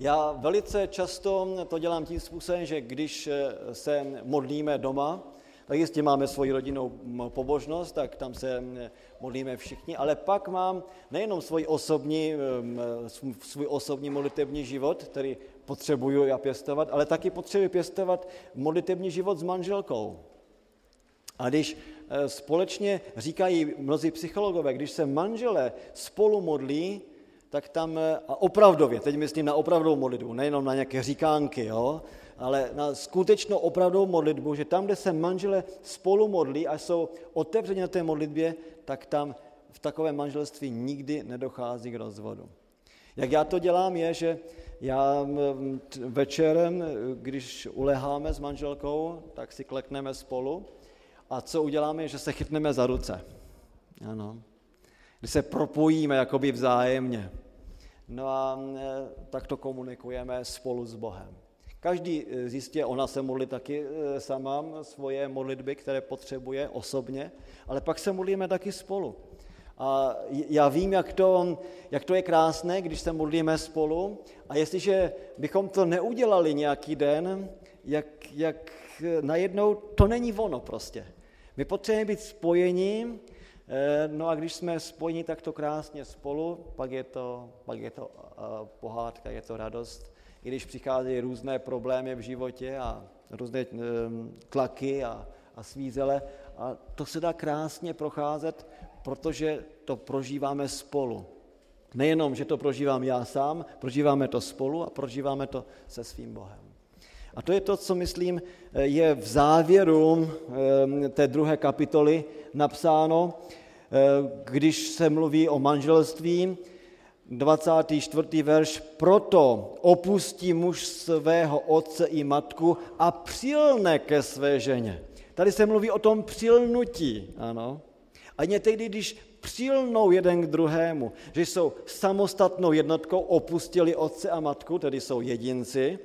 [0.00, 5.22] Já velice často to dělám tím způsobem, že když eh, se modlíme doma,
[5.66, 6.88] tak jistě máme svoji rodinnou
[7.28, 8.62] pobožnost, tak tam se
[9.20, 12.34] modlíme všichni, ale pak mám nejenom svůj osobní,
[13.40, 19.42] svůj osobní modlitební život, který potřebuju já pěstovat, ale taky potřebuji pěstovat modlitební život s
[19.42, 20.18] manželkou.
[21.38, 21.76] A když
[22.08, 27.02] e, společně říkají mnozí psychologové, když se manželé spolu modlí,
[27.50, 32.02] tak tam, e, a opravdově, teď myslím na opravdovou modlitbu, nejenom na nějaké říkánky, jo,
[32.38, 37.80] ale na skutečnou opravdovou modlitbu, že tam, kde se manžele spolu modlí a jsou otevřeni
[37.80, 39.34] na té modlitbě, tak tam
[39.70, 42.48] v takovém manželství nikdy nedochází k rozvodu.
[43.16, 44.38] Jak já to dělám, je, že
[44.80, 45.26] já
[46.04, 46.84] večerem,
[47.14, 50.66] když uleháme s manželkou, tak si klekneme spolu
[51.30, 53.24] a co uděláme, je, že se chytneme za ruce.
[54.08, 54.42] Ano.
[55.20, 57.30] Když se propojíme jakoby vzájemně.
[58.08, 58.58] No a
[59.30, 61.36] tak to komunikujeme spolu s Bohem.
[61.80, 67.32] Každý eh, zjistě, ona se modlí taky eh, sama svoje modlitby, které potřebuje osobně,
[67.66, 69.16] ale pak se modlíme taky spolu.
[69.78, 71.58] A já vím, jak to,
[71.90, 74.18] jak to je krásné, když se modlíme spolu
[74.48, 77.50] a jestliže bychom to neudělali nějaký den,
[77.84, 78.72] jak, jak
[79.04, 81.06] eh, najednou to není ono prostě.
[81.56, 83.20] My potřebujeme být spojení,
[84.06, 88.10] no a když jsme spojení takto krásně spolu, pak je to, pak je to
[88.80, 90.12] pohádka, je to radost
[90.44, 93.66] i když přicházejí různé problémy v životě a různé
[94.48, 95.26] tlaky a,
[95.56, 96.22] a svízele.
[96.56, 98.66] A to se dá krásně procházet,
[99.02, 101.26] protože to prožíváme spolu.
[101.94, 106.58] Nejenom, že to prožívám já sám, prožíváme to spolu a prožíváme to se svým Bohem.
[107.34, 110.30] A to je to, co myslím, je v závěru
[111.10, 112.24] té druhé kapitoly
[112.54, 113.34] napsáno,
[114.44, 116.56] když se mluví o manželství,
[117.28, 118.42] 24.
[118.42, 125.04] verš, proto opustí muž svého otce i matku a přilne ke své ženě.
[125.34, 127.80] Tady se mluví o tom přilnutí, ano.
[128.38, 134.78] A někdy, když přilnou jeden k druhému, že jsou samostatnou jednotkou, opustili otce a matku,
[134.78, 135.98] tedy jsou jedinci,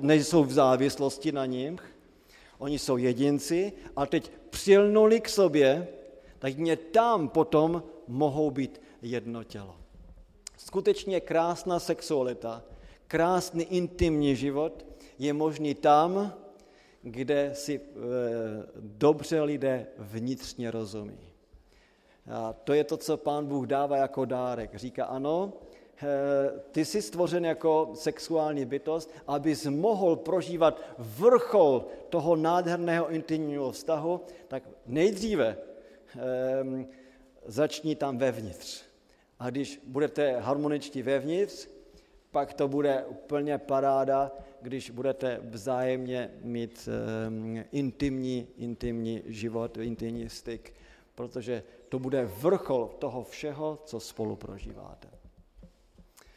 [0.00, 1.80] nejsou v závislosti na nich,
[2.58, 5.88] oni jsou jedinci a teď přilnuli k sobě,
[6.38, 9.79] tak mě tam potom mohou být jedno tělo.
[10.70, 12.62] Skutečně krásná sexualita,
[13.06, 14.86] krásný intimní život
[15.18, 16.34] je možný tam,
[17.02, 17.80] kde si e,
[18.78, 21.18] dobře lidé vnitřně rozumí.
[22.30, 24.74] A to je to, co pán Bůh dává jako dárek.
[24.74, 25.52] Říká, ano,
[26.02, 26.06] e,
[26.70, 34.62] ty jsi stvořen jako sexuální bytost, abys mohl prožívat vrchol toho nádherného intimního vztahu, tak
[34.86, 36.86] nejdříve e,
[37.46, 38.89] začni tam vevnitř.
[39.40, 41.68] A když budete harmoničtí vevnitř,
[42.30, 44.32] pak to bude úplně paráda,
[44.62, 46.88] když budete vzájemně mít
[47.28, 50.74] um, intimní, intimní život, intimní styk,
[51.14, 55.08] protože to bude vrchol toho všeho, co spolu prožíváte.